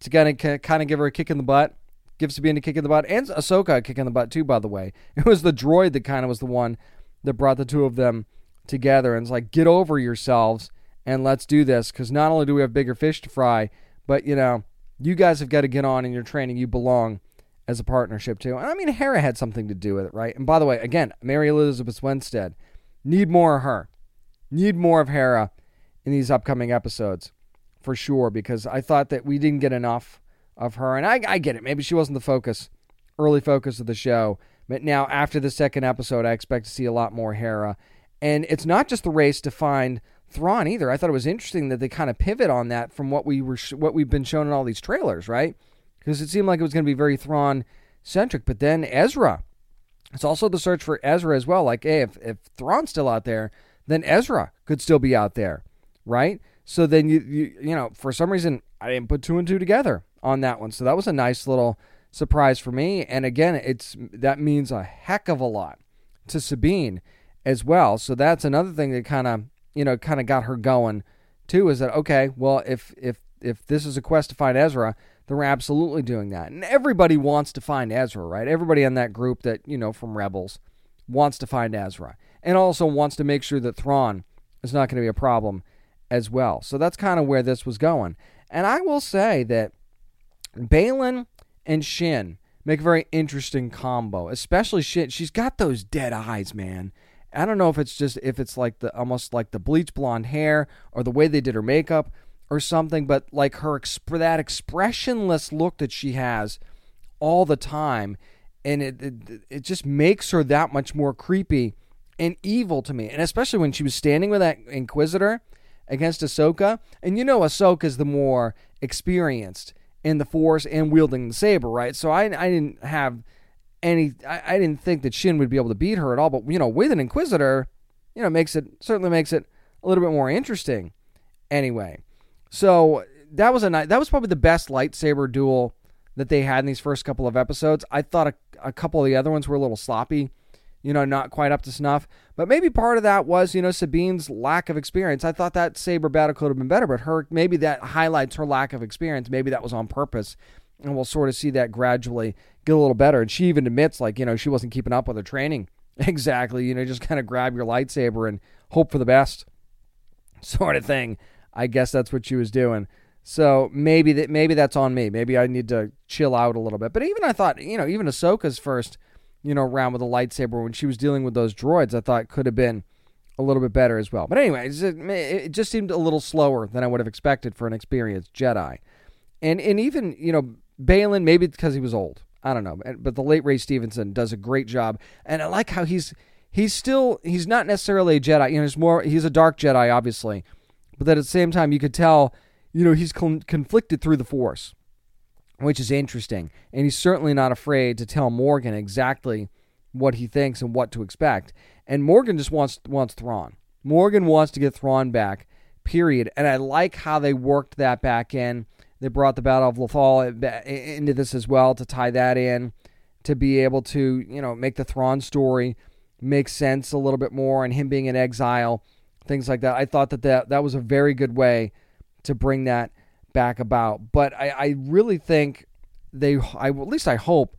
[0.01, 1.75] to kind of, kind of give her a kick in the butt
[2.19, 4.45] give Sabine a kick in the butt, and Ahsoka a kick in the butt too.
[4.45, 6.77] By the way, it was the droid that kind of was the one
[7.25, 8.27] that brought the two of them
[8.67, 10.71] together, and it's like, get over yourselves
[11.05, 13.71] and let's do this, because not only do we have bigger fish to fry,
[14.07, 14.63] but you know,
[15.01, 16.57] you guys have got to get on in your training.
[16.57, 17.21] You belong
[17.67, 18.57] as a partnership too.
[18.57, 20.37] And I mean, Hera had something to do with it, right?
[20.37, 22.55] And by the way, again, Mary Elizabeth Winstead,
[23.05, 23.89] need more of her,
[24.51, 25.51] need more of Hera
[26.05, 27.33] in these upcoming episodes
[27.81, 30.21] for sure, because I thought that we didn't get enough
[30.57, 30.97] of her.
[30.97, 31.63] And I, I get it.
[31.63, 32.71] Maybe she wasn't the focus,
[33.19, 34.39] early focus of the show.
[34.69, 37.77] But now, after the second episode, I expect to see a lot more Hera.
[38.21, 40.91] And it's not just the race to find Thrawn either.
[40.91, 43.43] I thought it was interesting that they kind of pivot on that from what we
[43.43, 45.57] were, what we've been shown in all these trailers, right?
[45.99, 47.65] Because it seemed like it was going to be very Thrawn
[48.03, 48.45] centric.
[48.45, 49.43] But then Ezra,
[50.13, 51.65] it's also the search for Ezra as well.
[51.65, 53.51] Like, hey, if if Thrawn's still out there,
[53.87, 55.65] then Ezra could still be out there,
[56.07, 56.41] right?
[56.65, 59.59] So then you you you know for some reason I didn't put two and two
[59.59, 60.71] together on that one.
[60.71, 61.79] So that was a nice little
[62.11, 63.05] surprise for me.
[63.05, 65.79] And again, it's that means a heck of a lot
[66.29, 67.01] to Sabine
[67.45, 67.99] as well.
[67.99, 71.03] So that's another thing that kind of you know kind of got her going
[71.49, 71.69] too.
[71.69, 72.31] Is that okay?
[72.37, 74.95] Well, if if if this is a quest to find Ezra,
[75.27, 76.53] then we're absolutely doing that.
[76.53, 78.47] And everybody wants to find Ezra, right?
[78.47, 80.59] Everybody in that group that you know from Rebels
[81.09, 84.25] wants to find Ezra, and also wants to make sure that Thrawn
[84.63, 85.63] is not going to be a problem
[86.11, 86.61] as well.
[86.63, 88.17] So that's kind of where this was going.
[88.51, 89.73] And I will say that
[90.57, 91.27] Baylan
[91.65, 95.11] and Shin make a very interesting combo, especially Shin.
[95.11, 96.93] She's got those dead eyes, man.
[97.33, 100.27] I don't know if it's just if it's like the almost like the bleach blonde
[100.27, 102.11] hair or the way they did her makeup
[102.51, 106.59] or something, but like her exp- that expressionless look that she has
[107.21, 108.19] all the time,
[108.65, 109.15] and it, it
[109.49, 111.75] it just makes her that much more creepy
[112.19, 113.09] and evil to me.
[113.09, 115.41] And especially when she was standing with that Inquisitor
[115.89, 119.73] against Ahsoka, and you know Ahsoka's the more experienced
[120.05, 121.95] in the Force and wielding the saber, right?
[121.95, 123.23] So I, I didn't have
[123.83, 126.31] any, I, I didn't think that Shin would be able to beat her at all.
[126.31, 127.69] But you know, with an Inquisitor,
[128.15, 129.47] you know, makes it certainly makes it
[129.83, 130.93] a little bit more interesting.
[131.51, 131.99] Anyway,
[132.51, 133.89] so that was a night.
[133.89, 135.75] That was probably the best lightsaber duel
[136.17, 137.85] that they had in these first couple of episodes.
[137.91, 140.31] I thought a, a couple of the other ones were a little sloppy
[140.83, 142.09] you know, not quite up to snuff.
[142.35, 145.25] But maybe part of that was, you know, Sabine's lack of experience.
[145.25, 148.47] I thought that saber battle could have been better, but her maybe that highlights her
[148.47, 149.29] lack of experience.
[149.29, 150.37] Maybe that was on purpose.
[150.83, 153.21] And we'll sort of see that gradually get a little better.
[153.21, 155.69] And she even admits, like, you know, she wasn't keeping up with her training.
[155.99, 156.65] Exactly.
[156.65, 158.41] You know, just kind of grab your lightsaber and
[158.71, 159.45] hope for the best
[160.41, 161.19] sort of thing.
[161.53, 162.89] I guess that's what she was doing.
[163.23, 165.11] So maybe that maybe that's on me.
[165.11, 166.95] Maybe I need to chill out a little bit.
[166.95, 168.97] But even I thought, you know, even Ahsoka's first
[169.43, 172.29] you know, around with a lightsaber when she was dealing with those droids, I thought
[172.29, 172.85] could have been
[173.39, 174.27] a little bit better as well.
[174.27, 177.73] But anyway, it just seemed a little slower than I would have expected for an
[177.73, 178.79] experienced Jedi.
[179.41, 182.23] And and even, you know, Baylan, maybe because he was old.
[182.43, 182.81] I don't know.
[182.99, 185.01] But the late Ray Stevenson does a great job.
[185.25, 186.15] And I like how he's
[186.51, 188.51] he's still he's not necessarily a Jedi.
[188.51, 190.45] You know, he's more he's a dark Jedi, obviously.
[190.99, 192.35] But at the same time, you could tell,
[192.73, 194.75] you know, he's con- conflicted through the Force
[195.63, 196.51] which is interesting.
[196.73, 199.49] And he's certainly not afraid to tell Morgan exactly
[199.93, 201.53] what he thinks and what to expect.
[201.87, 203.57] And Morgan just wants wants Thrawn.
[203.85, 205.47] Morgan wants to get Thrawn back.
[205.85, 206.31] Period.
[206.37, 208.67] And I like how they worked that back in.
[209.01, 212.73] They brought the Battle of Lothal into this as well to tie that in,
[213.25, 215.77] to be able to you know make the Thrawn story
[216.21, 218.83] make sense a little bit more, and him being in exile,
[219.27, 219.75] things like that.
[219.75, 221.73] I thought that that, that was a very good way
[222.23, 222.93] to bring that
[223.33, 224.13] back about.
[224.13, 225.67] But I, I really think
[226.13, 227.57] they, I, at least I hope,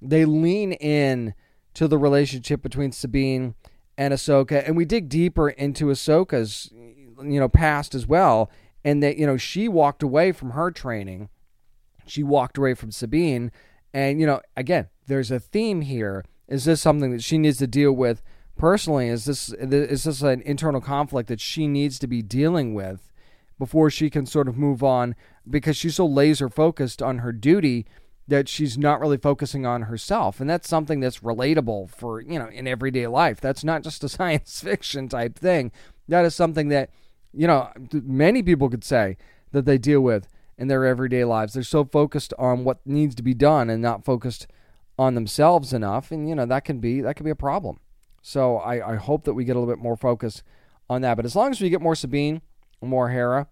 [0.00, 1.34] they lean in
[1.74, 3.54] to the relationship between Sabine
[3.98, 8.50] and Ahsoka, and we dig deeper into Ahsoka's, you know, past as well,
[8.84, 11.28] and that you know she walked away from her training,
[12.06, 13.50] she walked away from Sabine,
[13.92, 16.24] and you know, again, there's a theme here.
[16.48, 18.22] Is this something that she needs to deal with
[18.56, 19.08] personally?
[19.08, 23.10] Is this is this an internal conflict that she needs to be dealing with?
[23.58, 25.14] Before she can sort of move on
[25.48, 27.86] because she's so laser focused on her duty
[28.28, 32.48] that she's not really focusing on herself and that's something that's relatable for you know
[32.48, 35.70] in everyday life that's not just a science fiction type thing
[36.08, 36.90] that is something that
[37.32, 39.16] you know many people could say
[39.52, 41.54] that they deal with in their everyday lives.
[41.54, 44.46] They're so focused on what needs to be done and not focused
[44.98, 47.80] on themselves enough, and you know that can be that can be a problem.
[48.22, 50.42] So I, I hope that we get a little bit more focus
[50.88, 51.16] on that.
[51.16, 52.42] But as long as we get more Sabine,
[52.82, 53.48] more Hera,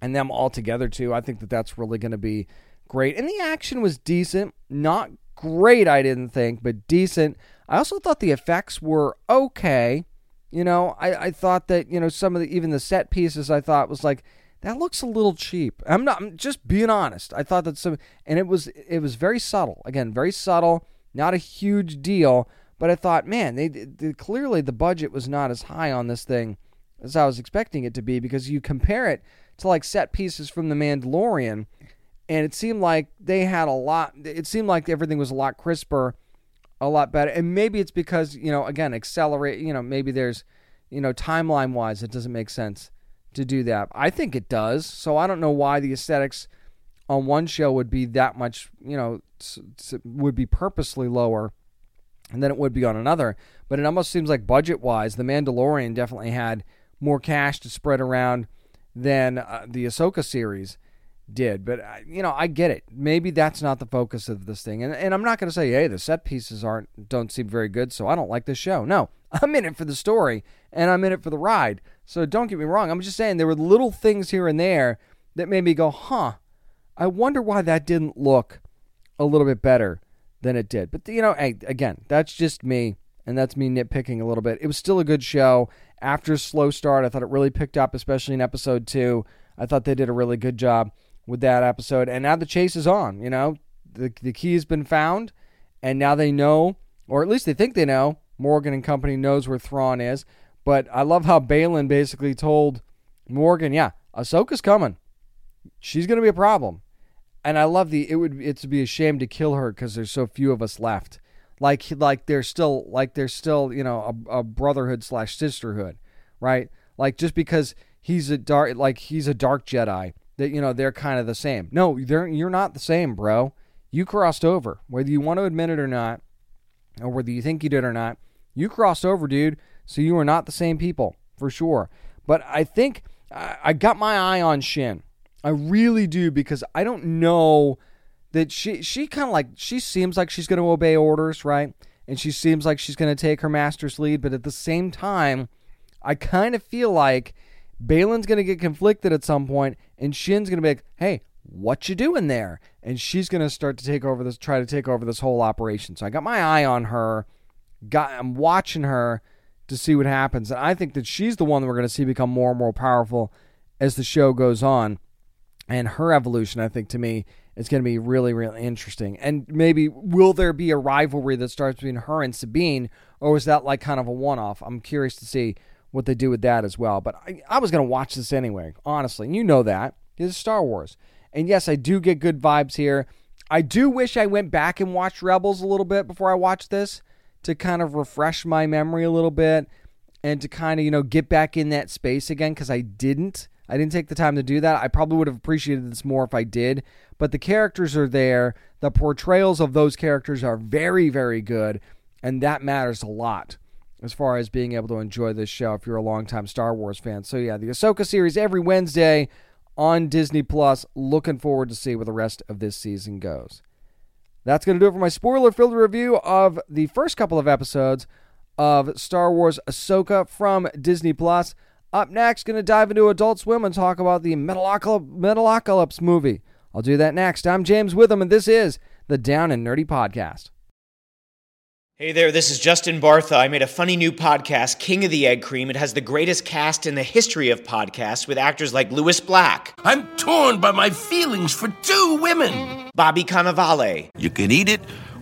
[0.00, 2.46] and them all together too, I think that that's really going to be
[2.88, 3.16] great.
[3.16, 7.36] And the action was decent, not great, I didn't think, but decent.
[7.68, 10.04] I also thought the effects were okay.
[10.50, 13.50] You know, I, I thought that you know some of the even the set pieces
[13.50, 14.24] I thought was like
[14.62, 15.82] that looks a little cheap.
[15.86, 17.32] I'm not I'm just being honest.
[17.34, 19.82] I thought that some and it was it was very subtle.
[19.84, 24.72] Again, very subtle, not a huge deal, but I thought, man, they, they clearly the
[24.72, 26.56] budget was not as high on this thing
[27.02, 29.22] as I was expecting it to be because you compare it
[29.58, 31.66] to like set pieces from The Mandalorian
[32.28, 35.56] and it seemed like they had a lot it seemed like everything was a lot
[35.56, 36.14] crisper,
[36.80, 37.30] a lot better.
[37.30, 40.44] And maybe it's because, you know, again, accelerate, you know, maybe there's
[40.90, 42.90] you know, timeline wise it doesn't make sense
[43.34, 43.88] to do that.
[43.92, 44.86] I think it does.
[44.86, 46.48] So I don't know why the aesthetics
[47.08, 49.20] on one show would be that much, you know,
[50.04, 51.52] would be purposely lower
[52.32, 53.36] than it would be on another.
[53.68, 56.64] But it almost seems like budget wise, The Mandalorian definitely had
[57.00, 58.46] more cash to spread around
[58.94, 60.78] than uh, the Ahsoka series
[61.32, 61.64] did.
[61.64, 62.84] But uh, you know, I get it.
[62.90, 64.82] Maybe that's not the focus of this thing.
[64.82, 67.68] And and I'm not going to say, hey, the set pieces aren't don't seem very
[67.68, 68.84] good, so I don't like this show.
[68.84, 69.10] No,
[69.42, 71.80] I'm in it for the story and I'm in it for the ride.
[72.04, 72.90] So don't get me wrong.
[72.90, 74.98] I'm just saying there were little things here and there
[75.36, 76.34] that made me go, huh.
[76.96, 78.60] I wonder why that didn't look
[79.18, 80.00] a little bit better
[80.40, 80.90] than it did.
[80.90, 82.96] But you know, hey, again, that's just me,
[83.28, 84.56] and that's me nitpicking a little bit.
[84.62, 85.68] It was still a good show.
[86.00, 89.26] After a slow start, I thought it really picked up, especially in episode two.
[89.58, 90.92] I thought they did a really good job
[91.26, 92.08] with that episode.
[92.08, 93.20] And now the chase is on.
[93.20, 93.56] You know,
[93.92, 95.32] the the key has been found,
[95.82, 98.18] and now they know, or at least they think they know.
[98.38, 100.24] Morgan and company knows where Thrawn is.
[100.64, 102.80] But I love how Baylan basically told
[103.28, 104.96] Morgan, "Yeah, Ahsoka's coming.
[105.78, 106.80] She's going to be a problem."
[107.44, 110.10] And I love the it would it's be a shame to kill her because there's
[110.10, 111.20] so few of us left.
[111.60, 115.98] Like like there's still like there's still you know a, a brotherhood slash sisterhood,
[116.40, 116.68] right?
[116.96, 120.92] Like just because he's a dark like he's a dark Jedi that you know they're
[120.92, 121.68] kind of the same.
[121.70, 123.52] No, they're you're not the same, bro.
[123.90, 126.20] You crossed over, whether you want to admit it or not,
[127.00, 128.18] or whether you think you did or not.
[128.54, 129.56] You crossed over, dude.
[129.86, 131.88] So you are not the same people for sure.
[132.26, 135.02] But I think I got my eye on Shin.
[135.42, 137.78] I really do because I don't know
[138.32, 141.72] that she she kind of like she seems like she's going to obey orders, right?
[142.06, 144.90] And she seems like she's going to take her master's lead, but at the same
[144.90, 145.48] time,
[146.02, 147.34] I kind of feel like
[147.84, 151.22] Baylan's going to get conflicted at some point, and Shin's going to be like, "Hey,
[151.42, 154.66] what you doing there?" And she's going to start to take over this, try to
[154.66, 155.96] take over this whole operation.
[155.96, 157.26] So I got my eye on her.
[157.88, 159.22] Got, I'm watching her
[159.68, 161.88] to see what happens, and I think that she's the one that we're going to
[161.88, 163.32] see become more and more powerful
[163.80, 164.98] as the show goes on.
[165.68, 167.26] And her evolution, I think, to me,
[167.58, 169.18] is going to be really, really interesting.
[169.18, 173.44] And maybe will there be a rivalry that starts between her and Sabine, or is
[173.46, 174.62] that like kind of a one off?
[174.64, 175.56] I'm curious to see
[175.90, 177.00] what they do with that as well.
[177.00, 179.26] But I, I was going to watch this anyway, honestly.
[179.26, 179.96] And You know that.
[180.16, 180.96] It's Star Wars.
[181.32, 183.06] And yes, I do get good vibes here.
[183.50, 186.70] I do wish I went back and watched Rebels a little bit before I watched
[186.70, 187.02] this
[187.42, 189.68] to kind of refresh my memory a little bit
[190.22, 193.48] and to kind of, you know, get back in that space again because I didn't.
[193.68, 194.82] I didn't take the time to do that.
[194.82, 196.82] I probably would have appreciated this more if I did.
[197.18, 198.54] But the characters are there.
[198.80, 201.80] The portrayals of those characters are very, very good.
[202.22, 203.58] And that matters a lot
[204.02, 206.98] as far as being able to enjoy this show if you're a longtime Star Wars
[206.98, 207.24] fan.
[207.24, 209.28] So yeah, the Ahsoka series every Wednesday
[209.76, 210.86] on Disney Plus.
[210.94, 213.62] Looking forward to see where the rest of this season goes.
[214.44, 218.06] That's going to do it for my spoiler-filled review of the first couple of episodes
[218.56, 221.54] of Star Wars Ahsoka from Disney Plus.
[221.90, 226.42] Up next, going to dive into Adult Swim and talk about the Metalocalypse movie.
[226.74, 227.46] I'll do that next.
[227.46, 230.50] I'm James Witham, and this is the Down and Nerdy Podcast.
[231.96, 233.36] Hey there, this is Justin Bartha.
[233.36, 235.70] I made a funny new podcast, King of the Egg Cream.
[235.70, 239.74] It has the greatest cast in the history of podcasts with actors like Lewis Black.
[239.82, 242.90] I'm torn by my feelings for two women.
[242.94, 244.10] Bobby Cannavale.
[244.16, 244.82] You can eat it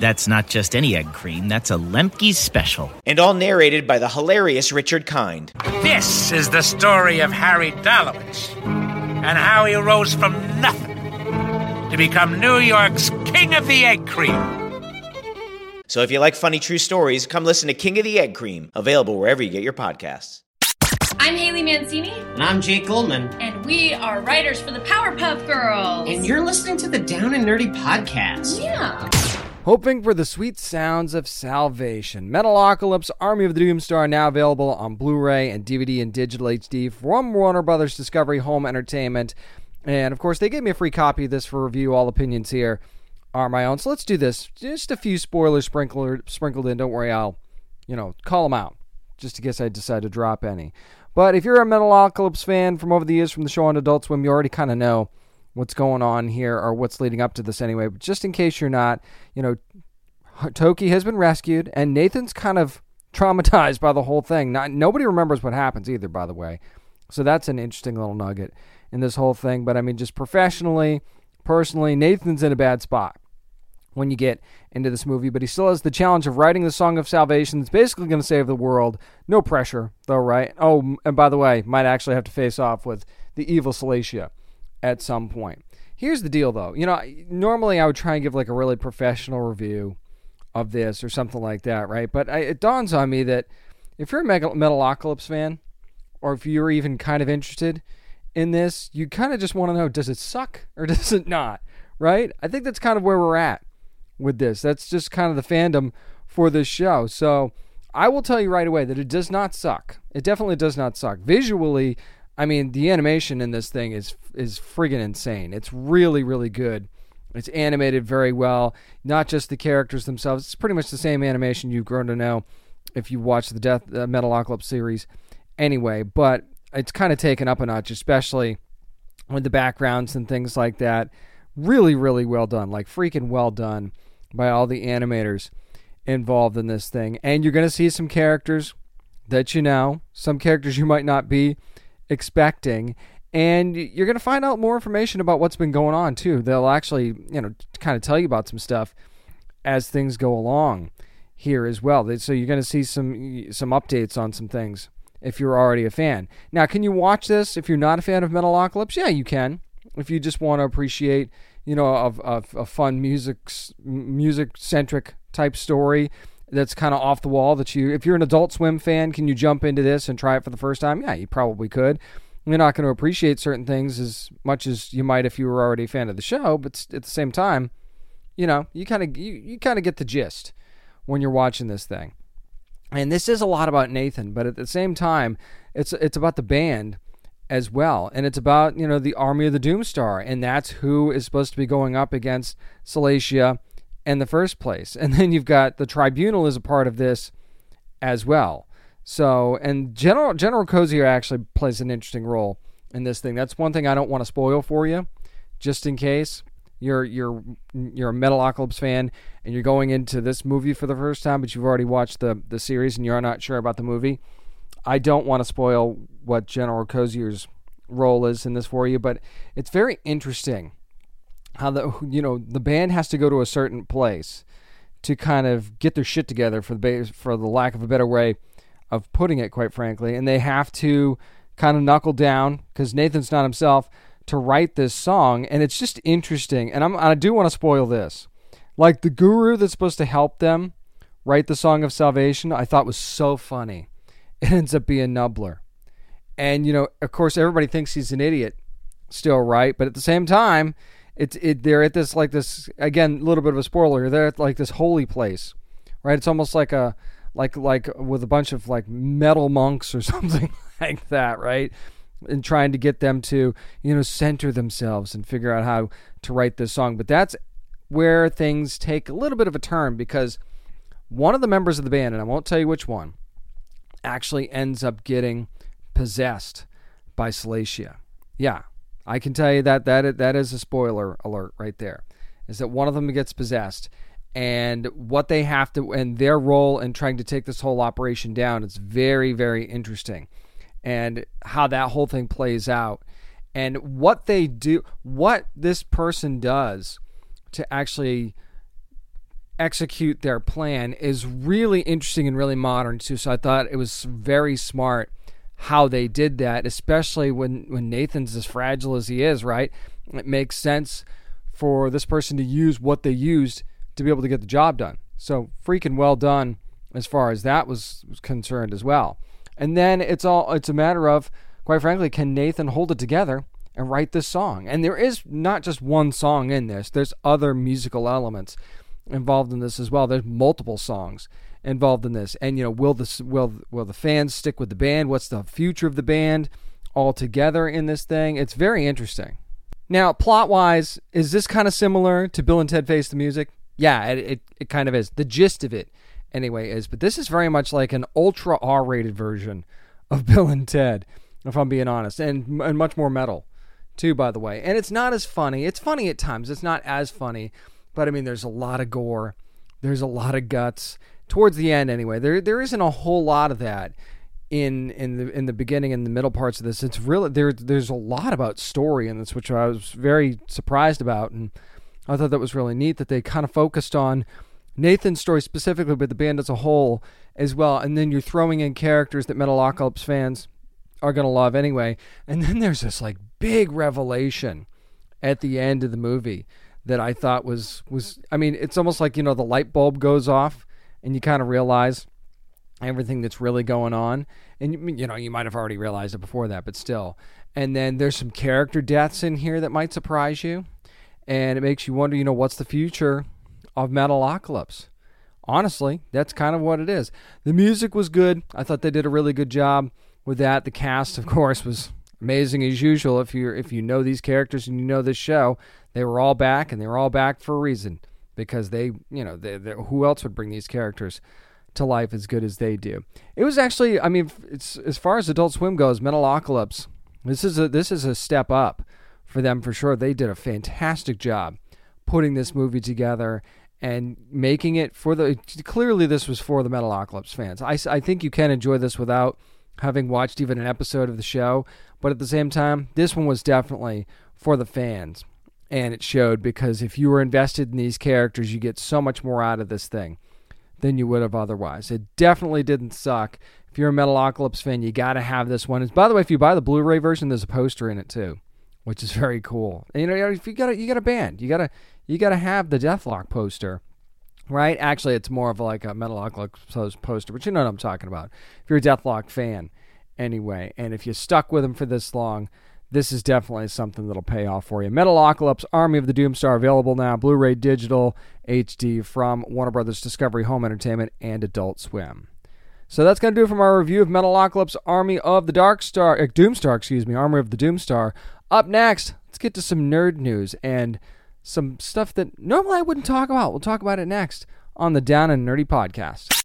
[0.00, 2.90] That's not just any egg cream, that's a Lemke's special.
[3.04, 5.52] And all narrated by the hilarious Richard Kind.
[5.82, 10.96] This is the story of Harry Dalowitz and how he rose from nothing
[11.90, 14.32] to become New York's King of the Egg Cream.
[15.86, 18.70] So if you like funny true stories, come listen to King of the Egg Cream,
[18.74, 20.40] available wherever you get your podcasts.
[21.18, 22.12] I'm Haley Mancini.
[22.12, 23.28] And I'm Jake Goldman.
[23.38, 26.08] And we are writers for the Powerpuff Girls.
[26.08, 28.62] And you're listening to the Down and Nerdy podcast.
[28.62, 29.10] Yeah.
[29.64, 32.30] Hoping for the sweet sounds of salvation.
[32.30, 36.90] Metalocalypse Army of the Doomstar now available on Blu ray and DVD and digital HD
[36.90, 39.34] from Warner Brothers Discovery Home Entertainment.
[39.84, 41.94] And of course, they gave me a free copy of this for review.
[41.94, 42.80] All opinions here
[43.34, 43.76] are my own.
[43.76, 44.48] So let's do this.
[44.54, 46.78] Just a few spoilers sprinkled, sprinkled in.
[46.78, 47.36] Don't worry, I'll,
[47.86, 48.78] you know, call them out
[49.18, 50.72] just in case I decide to drop any.
[51.14, 54.06] But if you're a Metalocalypse fan from over the years from the show on Adult
[54.06, 55.10] Swim, you already kind of know
[55.54, 57.88] what's going on here or what's leading up to this anyway.
[57.88, 59.02] But just in case you're not,
[59.34, 59.56] you know,
[60.54, 62.82] Toki has been rescued and Nathan's kind of
[63.12, 64.52] traumatized by the whole thing.
[64.52, 66.60] Not nobody remembers what happens either, by the way.
[67.10, 68.54] So that's an interesting little nugget
[68.92, 69.64] in this whole thing.
[69.64, 71.00] But I mean, just professionally,
[71.44, 73.16] personally, Nathan's in a bad spot
[73.94, 76.70] when you get into this movie, but he still has the challenge of writing the
[76.70, 77.60] Song of Salvation.
[77.60, 78.96] It's basically going to save the world.
[79.26, 80.54] No pressure, though, right?
[80.58, 84.30] Oh, and by the way, might actually have to face off with the evil Salacia
[84.82, 85.64] at some point.
[85.94, 86.74] Here's the deal, though.
[86.74, 89.96] You know, normally I would try and give like a really professional review
[90.54, 92.10] of this or something like that, right?
[92.10, 93.46] But I, it dawns on me that
[93.98, 95.58] if you're a Metalocalypse fan,
[96.20, 97.82] or if you're even kind of interested
[98.34, 101.28] in this, you kind of just want to know does it suck or does it
[101.28, 101.60] not,
[101.98, 102.32] right?
[102.42, 103.62] I think that's kind of where we're at
[104.18, 104.62] with this.
[104.62, 105.92] That's just kind of the fandom
[106.26, 107.06] for this show.
[107.06, 107.52] So
[107.92, 109.98] I will tell you right away that it does not suck.
[110.12, 111.18] It definitely does not suck.
[111.20, 111.96] Visually,
[112.40, 115.52] I mean, the animation in this thing is is friggin' insane.
[115.52, 116.88] It's really, really good.
[117.34, 118.74] It's animated very well.
[119.04, 120.46] Not just the characters themselves.
[120.46, 122.46] It's pretty much the same animation you've grown to know
[122.94, 125.06] if you watch the Death uh, Metalocalypse series.
[125.58, 128.56] Anyway, but it's kind of taken up a notch, especially
[129.28, 131.10] with the backgrounds and things like that.
[131.56, 132.70] Really, really well done.
[132.70, 133.92] Like freaking well done
[134.32, 135.50] by all the animators
[136.06, 137.18] involved in this thing.
[137.22, 138.72] And you're to see some characters
[139.28, 141.58] that you know, some characters you might not be
[142.10, 142.94] expecting.
[143.32, 146.42] And you're going to find out more information about what's been going on, too.
[146.42, 148.94] They'll actually, you know, kind of tell you about some stuff
[149.64, 150.90] as things go along
[151.36, 152.04] here as well.
[152.18, 154.90] So you're going to see some some updates on some things
[155.22, 156.28] if you're already a fan.
[156.50, 158.96] Now, can you watch this if you're not a fan of Metalocalypse?
[158.96, 159.60] Yeah, you can.
[159.96, 161.30] If you just want to appreciate
[161.64, 163.36] you know, of a, a fun music
[163.84, 166.10] music centric type story
[166.52, 169.28] that's kind of off the wall that you if you're an adult swim fan can
[169.28, 171.02] you jump into this and try it for the first time?
[171.02, 171.98] Yeah you probably could.
[172.46, 175.60] You're not going to appreciate certain things as much as you might if you were
[175.60, 177.70] already a fan of the show but at the same time
[178.36, 180.52] you know you kind of you, you kind of get the gist
[181.06, 182.14] when you're watching this thing.
[182.92, 185.36] And this is a lot about nathan but at the same time
[185.74, 186.98] it's it's about the band
[187.50, 188.10] as well.
[188.14, 191.50] And it's about, you know, the army of the Doomstar, and that's who is supposed
[191.50, 193.58] to be going up against Salacia
[194.06, 194.96] in the first place.
[194.96, 197.32] And then you've got the tribunal is a part of this
[198.02, 198.66] as well.
[199.04, 202.60] So, and General General Crozier actually plays an interesting role
[202.92, 203.34] in this thing.
[203.34, 205.06] That's one thing I don't want to spoil for you,
[205.58, 206.42] just in case
[206.78, 207.42] you're you're
[207.74, 209.10] you're a Metalocalypse fan
[209.44, 212.42] and you're going into this movie for the first time, but you've already watched the
[212.48, 214.20] the series and you're not sure about the movie.
[214.84, 217.46] I don't want to spoil what General Crozier's
[217.88, 219.18] role is in this for you, but
[219.54, 220.72] it's very interesting
[221.60, 224.44] how the you know the band has to go to a certain place
[225.02, 228.06] to kind of get their shit together for the for the lack of a better
[228.06, 228.34] way
[228.90, 231.16] of putting it, quite frankly, and they have to
[231.56, 233.88] kind of knuckle down because Nathan's not himself
[234.26, 236.72] to write this song, and it's just interesting.
[236.72, 238.28] And I'm, I do want to spoil this,
[238.76, 240.72] like the guru that's supposed to help them
[241.24, 242.52] write the song of salvation.
[242.52, 243.88] I thought was so funny
[244.40, 245.60] it ends up being Knubbler,
[246.36, 248.56] And you know, of course, everybody thinks he's an idiot,
[249.10, 249.76] still, right?
[249.76, 250.74] But at the same time,
[251.20, 254.08] it's it they're at this like this again, a little bit of a spoiler.
[254.08, 255.52] They're at like this holy place,
[256.02, 256.16] right?
[256.16, 256.96] It's almost like a
[257.34, 261.70] like like with a bunch of like metal monks or something like that, right?
[262.26, 265.90] And trying to get them to you know center themselves and figure out how
[266.22, 266.96] to write this song.
[266.96, 267.36] But that's
[267.88, 270.38] where things take a little bit of a turn because
[271.10, 273.12] one of the members of the band, and I won't tell you which one,
[274.02, 275.48] actually ends up getting
[275.92, 276.64] possessed
[277.14, 277.96] by Salacia.
[278.38, 278.62] Yeah,
[279.10, 282.04] I can tell you that that that is a spoiler alert right there.
[282.46, 283.90] Is that one of them gets possessed,
[284.36, 288.32] and what they have to and their role in trying to take this whole operation
[288.34, 290.28] down It's very very interesting,
[290.84, 293.02] and how that whole thing plays out,
[293.52, 297.00] and what they do, what this person does
[297.50, 298.36] to actually
[299.58, 303.16] execute their plan is really interesting and really modern too.
[303.16, 305.10] So I thought it was very smart
[305.64, 309.44] how they did that, especially when when Nathan's as fragile as he is.
[309.44, 309.70] Right,
[310.12, 311.04] it makes sense
[311.52, 313.62] for this person to use what they used
[313.96, 314.98] to be able to get the job done.
[315.16, 316.56] So freaking well done
[316.94, 319.18] as far as that was, was concerned as well.
[319.58, 321.30] And then it's all it's a matter of,
[321.64, 323.44] quite frankly, can Nathan hold it together
[323.76, 324.66] and write this song?
[324.66, 326.88] And there is not just one song in this.
[326.88, 328.56] There's other musical elements
[329.06, 330.06] involved in this as well.
[330.06, 331.28] There's multiple songs
[331.64, 332.36] involved in this.
[332.36, 335.08] And you know, will the will will the fans stick with the band?
[335.08, 336.48] What's the future of the band
[336.94, 338.36] all together in this thing?
[338.36, 339.38] It's very interesting.
[339.88, 343.48] Now, plot wise, is this kind of similar to Bill and Ted Face the Music?
[343.76, 345.10] Yeah, it, it, it kind of is.
[345.10, 345.88] The gist of it
[346.32, 346.86] anyway is.
[346.86, 349.64] But this is very much like an ultra R rated version
[350.10, 351.06] of Bill and Ted,
[351.44, 353.46] if I'm being honest, and, and much more metal,
[353.96, 354.62] too, by the way.
[354.62, 355.64] And it's not as funny.
[355.64, 357.52] It's funny at times, it's not as funny,
[357.94, 359.34] but I mean, there's a lot of gore,
[359.80, 360.98] there's a lot of guts.
[361.30, 363.92] Towards the end, anyway, there there isn't a whole lot of that
[364.50, 366.82] in in the in the beginning and the middle parts of this.
[366.82, 367.52] It's really there.
[367.52, 371.52] There's a lot about story in this, which I was very surprised about, and
[372.08, 374.24] I thought that was really neat that they kind of focused on
[374.76, 377.02] Nathan's story specifically, but the band as a whole
[377.36, 377.78] as well.
[377.78, 380.48] And then you're throwing in characters that Metalocalypse fans
[381.00, 381.96] are going to love anyway.
[382.26, 384.66] And then there's this like big revelation
[385.22, 386.44] at the end of the movie
[386.84, 390.00] that I thought was was I mean, it's almost like, you know, the light bulb
[390.00, 390.66] goes off
[391.02, 392.06] and you kind of realize
[392.82, 394.26] everything that's really going on.
[394.58, 397.18] And you know, you might have already realized it before that, but still.
[397.54, 400.64] And then there's some character deaths in here that might surprise you.
[401.26, 403.24] And it makes you wonder, you know, what's the future
[403.76, 404.88] of Metalocalypse.
[405.44, 407.10] Honestly, that's kind of what it is.
[407.44, 408.42] The music was good.
[408.54, 409.90] I thought they did a really good job
[410.24, 410.64] with that.
[410.64, 411.90] The cast, of course, was
[412.20, 413.20] amazing as usual.
[413.20, 415.58] If you if you know these characters and you know this show,
[415.92, 418.00] they were all back, and they were all back for a reason
[418.40, 421.20] because they, you know, they, who else would bring these characters
[421.74, 423.04] to life as good as they do?
[423.36, 426.86] It was actually, I mean, it's as far as Adult Swim goes, Metalocalypse.
[427.22, 428.82] This is a this is a step up
[429.26, 429.94] for them for sure.
[429.94, 431.58] They did a fantastic job
[432.06, 433.42] putting this movie together
[433.82, 437.60] and making it for the clearly this was for the Metalocalypse fans.
[437.60, 439.38] I, I think you can enjoy this without
[439.80, 441.66] having watched even an episode of the show,
[442.00, 445.24] but at the same time, this one was definitely for the fans.
[445.70, 449.22] And it showed because if you were invested in these characters, you get so much
[449.22, 450.18] more out of this thing
[450.80, 451.90] than you would have otherwise.
[451.90, 453.38] It definitely didn't suck.
[453.70, 455.82] If you're a Metalocalypse fan, you got to have this one.
[455.82, 458.08] And by the way, if you buy the Blu-ray version, there's a poster in it
[458.08, 458.40] too,
[458.84, 459.86] which is very cool.
[459.94, 461.70] And, you know, if you got a, you got a band, you got to
[462.06, 463.80] you got to have the Dethklok poster,
[464.48, 464.76] right?
[464.80, 468.30] Actually, it's more of like a Metalocalypse poster, but you know what I'm talking about.
[468.64, 469.70] If you're a Dethklok fan,
[470.18, 472.48] anyway, and if you stuck with them for this long,
[472.90, 474.90] this is definitely something that'll pay off for you.
[474.90, 478.16] Metalocalypse Army of the Doomstar available now, Blu-ray, digital,
[478.48, 482.26] HD from Warner Brothers Discovery Home Entertainment and Adult Swim.
[482.88, 485.80] So that's going to do it from our review of Metalocalypse Army of the Dark
[485.80, 488.12] Star, uh, Doomstar, excuse me, Army of the Doomstar.
[488.50, 490.98] Up next, let's get to some nerd news and
[491.42, 493.52] some stuff that normally I wouldn't talk about.
[493.52, 494.44] We'll talk about it next
[494.76, 496.36] on the Down and Nerdy podcast.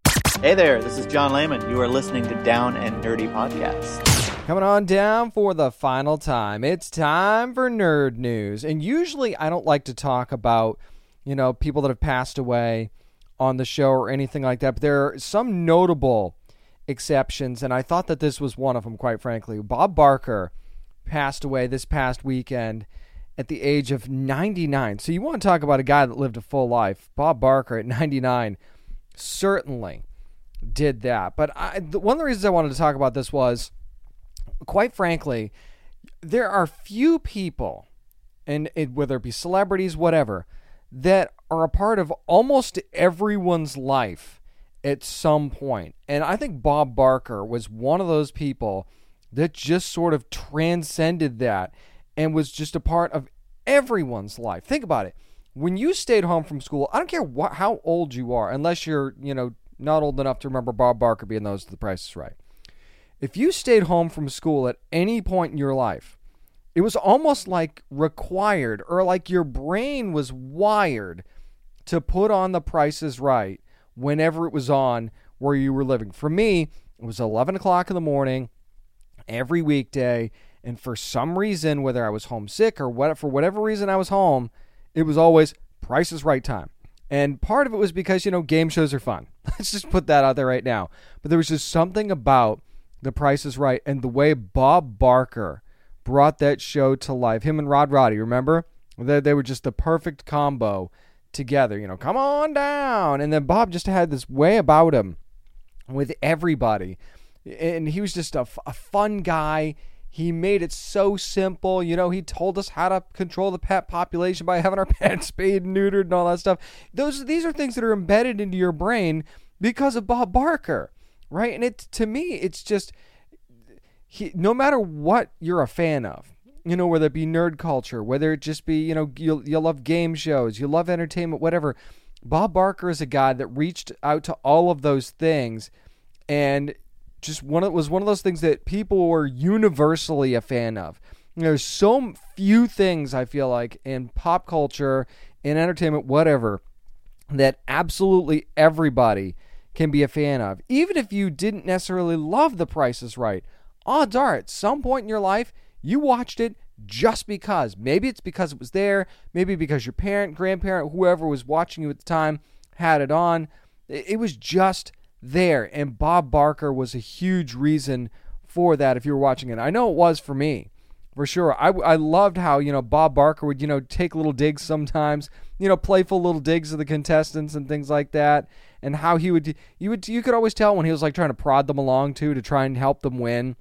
[0.41, 1.67] Hey there, this is John Layman.
[1.69, 4.34] You are listening to Down and Nerdy podcast.
[4.45, 6.63] Coming on down for the final time.
[6.63, 8.63] It's time for nerd news.
[8.63, 10.77] And usually I don't like to talk about,
[11.23, 12.91] you know, people that have passed away
[13.39, 16.35] on the show or anything like that, but there are some notable
[16.87, 19.59] exceptions and I thought that this was one of them quite frankly.
[19.63, 20.51] Bob Barker
[21.05, 22.85] passed away this past weekend
[23.39, 24.99] at the age of 99.
[24.99, 27.09] So you want to talk about a guy that lived a full life.
[27.15, 28.57] Bob Barker at 99
[29.15, 30.03] certainly
[30.71, 31.35] did that.
[31.35, 33.71] But I, one of the reasons I wanted to talk about this was,
[34.65, 35.51] quite frankly,
[36.21, 37.87] there are few people,
[38.45, 40.45] and it, whether it be celebrities, whatever,
[40.91, 44.41] that are a part of almost everyone's life
[44.83, 45.95] at some point.
[46.07, 48.87] And I think Bob Barker was one of those people
[49.31, 51.73] that just sort of transcended that
[52.15, 53.27] and was just a part of
[53.67, 54.63] everyone's life.
[54.63, 55.15] Think about it.
[55.53, 58.85] When you stayed home from school, I don't care what, how old you are, unless
[58.85, 62.15] you're, you know, not old enough to remember Bob Barker being those the price is
[62.15, 62.33] right.
[63.21, 66.17] If you stayed home from school at any point in your life,
[66.73, 71.23] it was almost like required or like your brain was wired
[71.85, 73.61] to put on the prices right
[73.95, 76.11] whenever it was on where you were living.
[76.11, 78.49] For me, it was 11 o'clock in the morning
[79.27, 80.31] every weekday.
[80.63, 84.09] And for some reason, whether I was homesick or what, for whatever reason I was
[84.09, 84.49] home,
[84.93, 86.69] it was always Price is Right time.
[87.09, 89.27] And part of it was because, you know, game shows are fun.
[89.45, 90.89] Let's just put that out there right now.
[91.21, 92.61] But there was just something about
[93.05, 95.61] The Price is Right and the way Bob Barker
[96.03, 97.43] brought that show to life.
[97.43, 98.65] Him and Rod Roddy, remember?
[98.97, 100.91] They, they were just the perfect combo
[101.31, 101.77] together.
[101.77, 103.21] You know, come on down.
[103.21, 105.17] And then Bob just had this way about him
[105.87, 106.97] with everybody.
[107.45, 109.75] And he was just a, a fun guy
[110.15, 111.83] He made it so simple.
[111.83, 115.27] You know, he told us how to control the pet population by having our pets
[115.27, 116.57] spayed and neutered and all that stuff.
[116.93, 119.25] Those these are things that are embedded into your brain
[119.59, 120.93] because of Bob Barker,
[121.29, 121.53] right?
[121.53, 122.91] And it to me, it's just
[124.07, 128.03] he, no matter what you're a fan of, you know, whether it be nerd culture,
[128.03, 131.75] whether it just be, you know, you you love game shows, you love entertainment, whatever.
[132.23, 135.69] Bob Barker is a guy that reached out to all of those things
[136.27, 136.73] and
[137.21, 140.99] just one of, was one of those things that people were universally a fan of.
[141.35, 145.05] There's so few things I feel like in pop culture,
[145.43, 146.61] in entertainment, whatever,
[147.29, 149.35] that absolutely everybody
[149.75, 150.61] can be a fan of.
[150.69, 153.43] Even if you didn't necessarily love The Price is Right,
[153.85, 155.53] odds are at some point in your life
[155.85, 156.55] you watched it
[156.85, 157.77] just because.
[157.77, 161.91] Maybe it's because it was there, maybe because your parent, grandparent, whoever was watching you
[161.91, 162.39] at the time
[162.77, 163.47] had it on.
[163.87, 165.69] It was just there.
[165.71, 168.09] And Bob Barker was a huge reason
[168.47, 169.59] for that if you were watching it.
[169.59, 170.71] I know it was for me,
[171.13, 171.53] for sure.
[171.61, 175.29] I, I loved how, you know, Bob Barker would, you know, take little digs sometimes,
[175.59, 178.49] you know, playful little digs of the contestants and things like that.
[178.81, 181.29] And how he would, you would, you could always tell when he was like trying
[181.29, 183.55] to prod them along too to try and help them win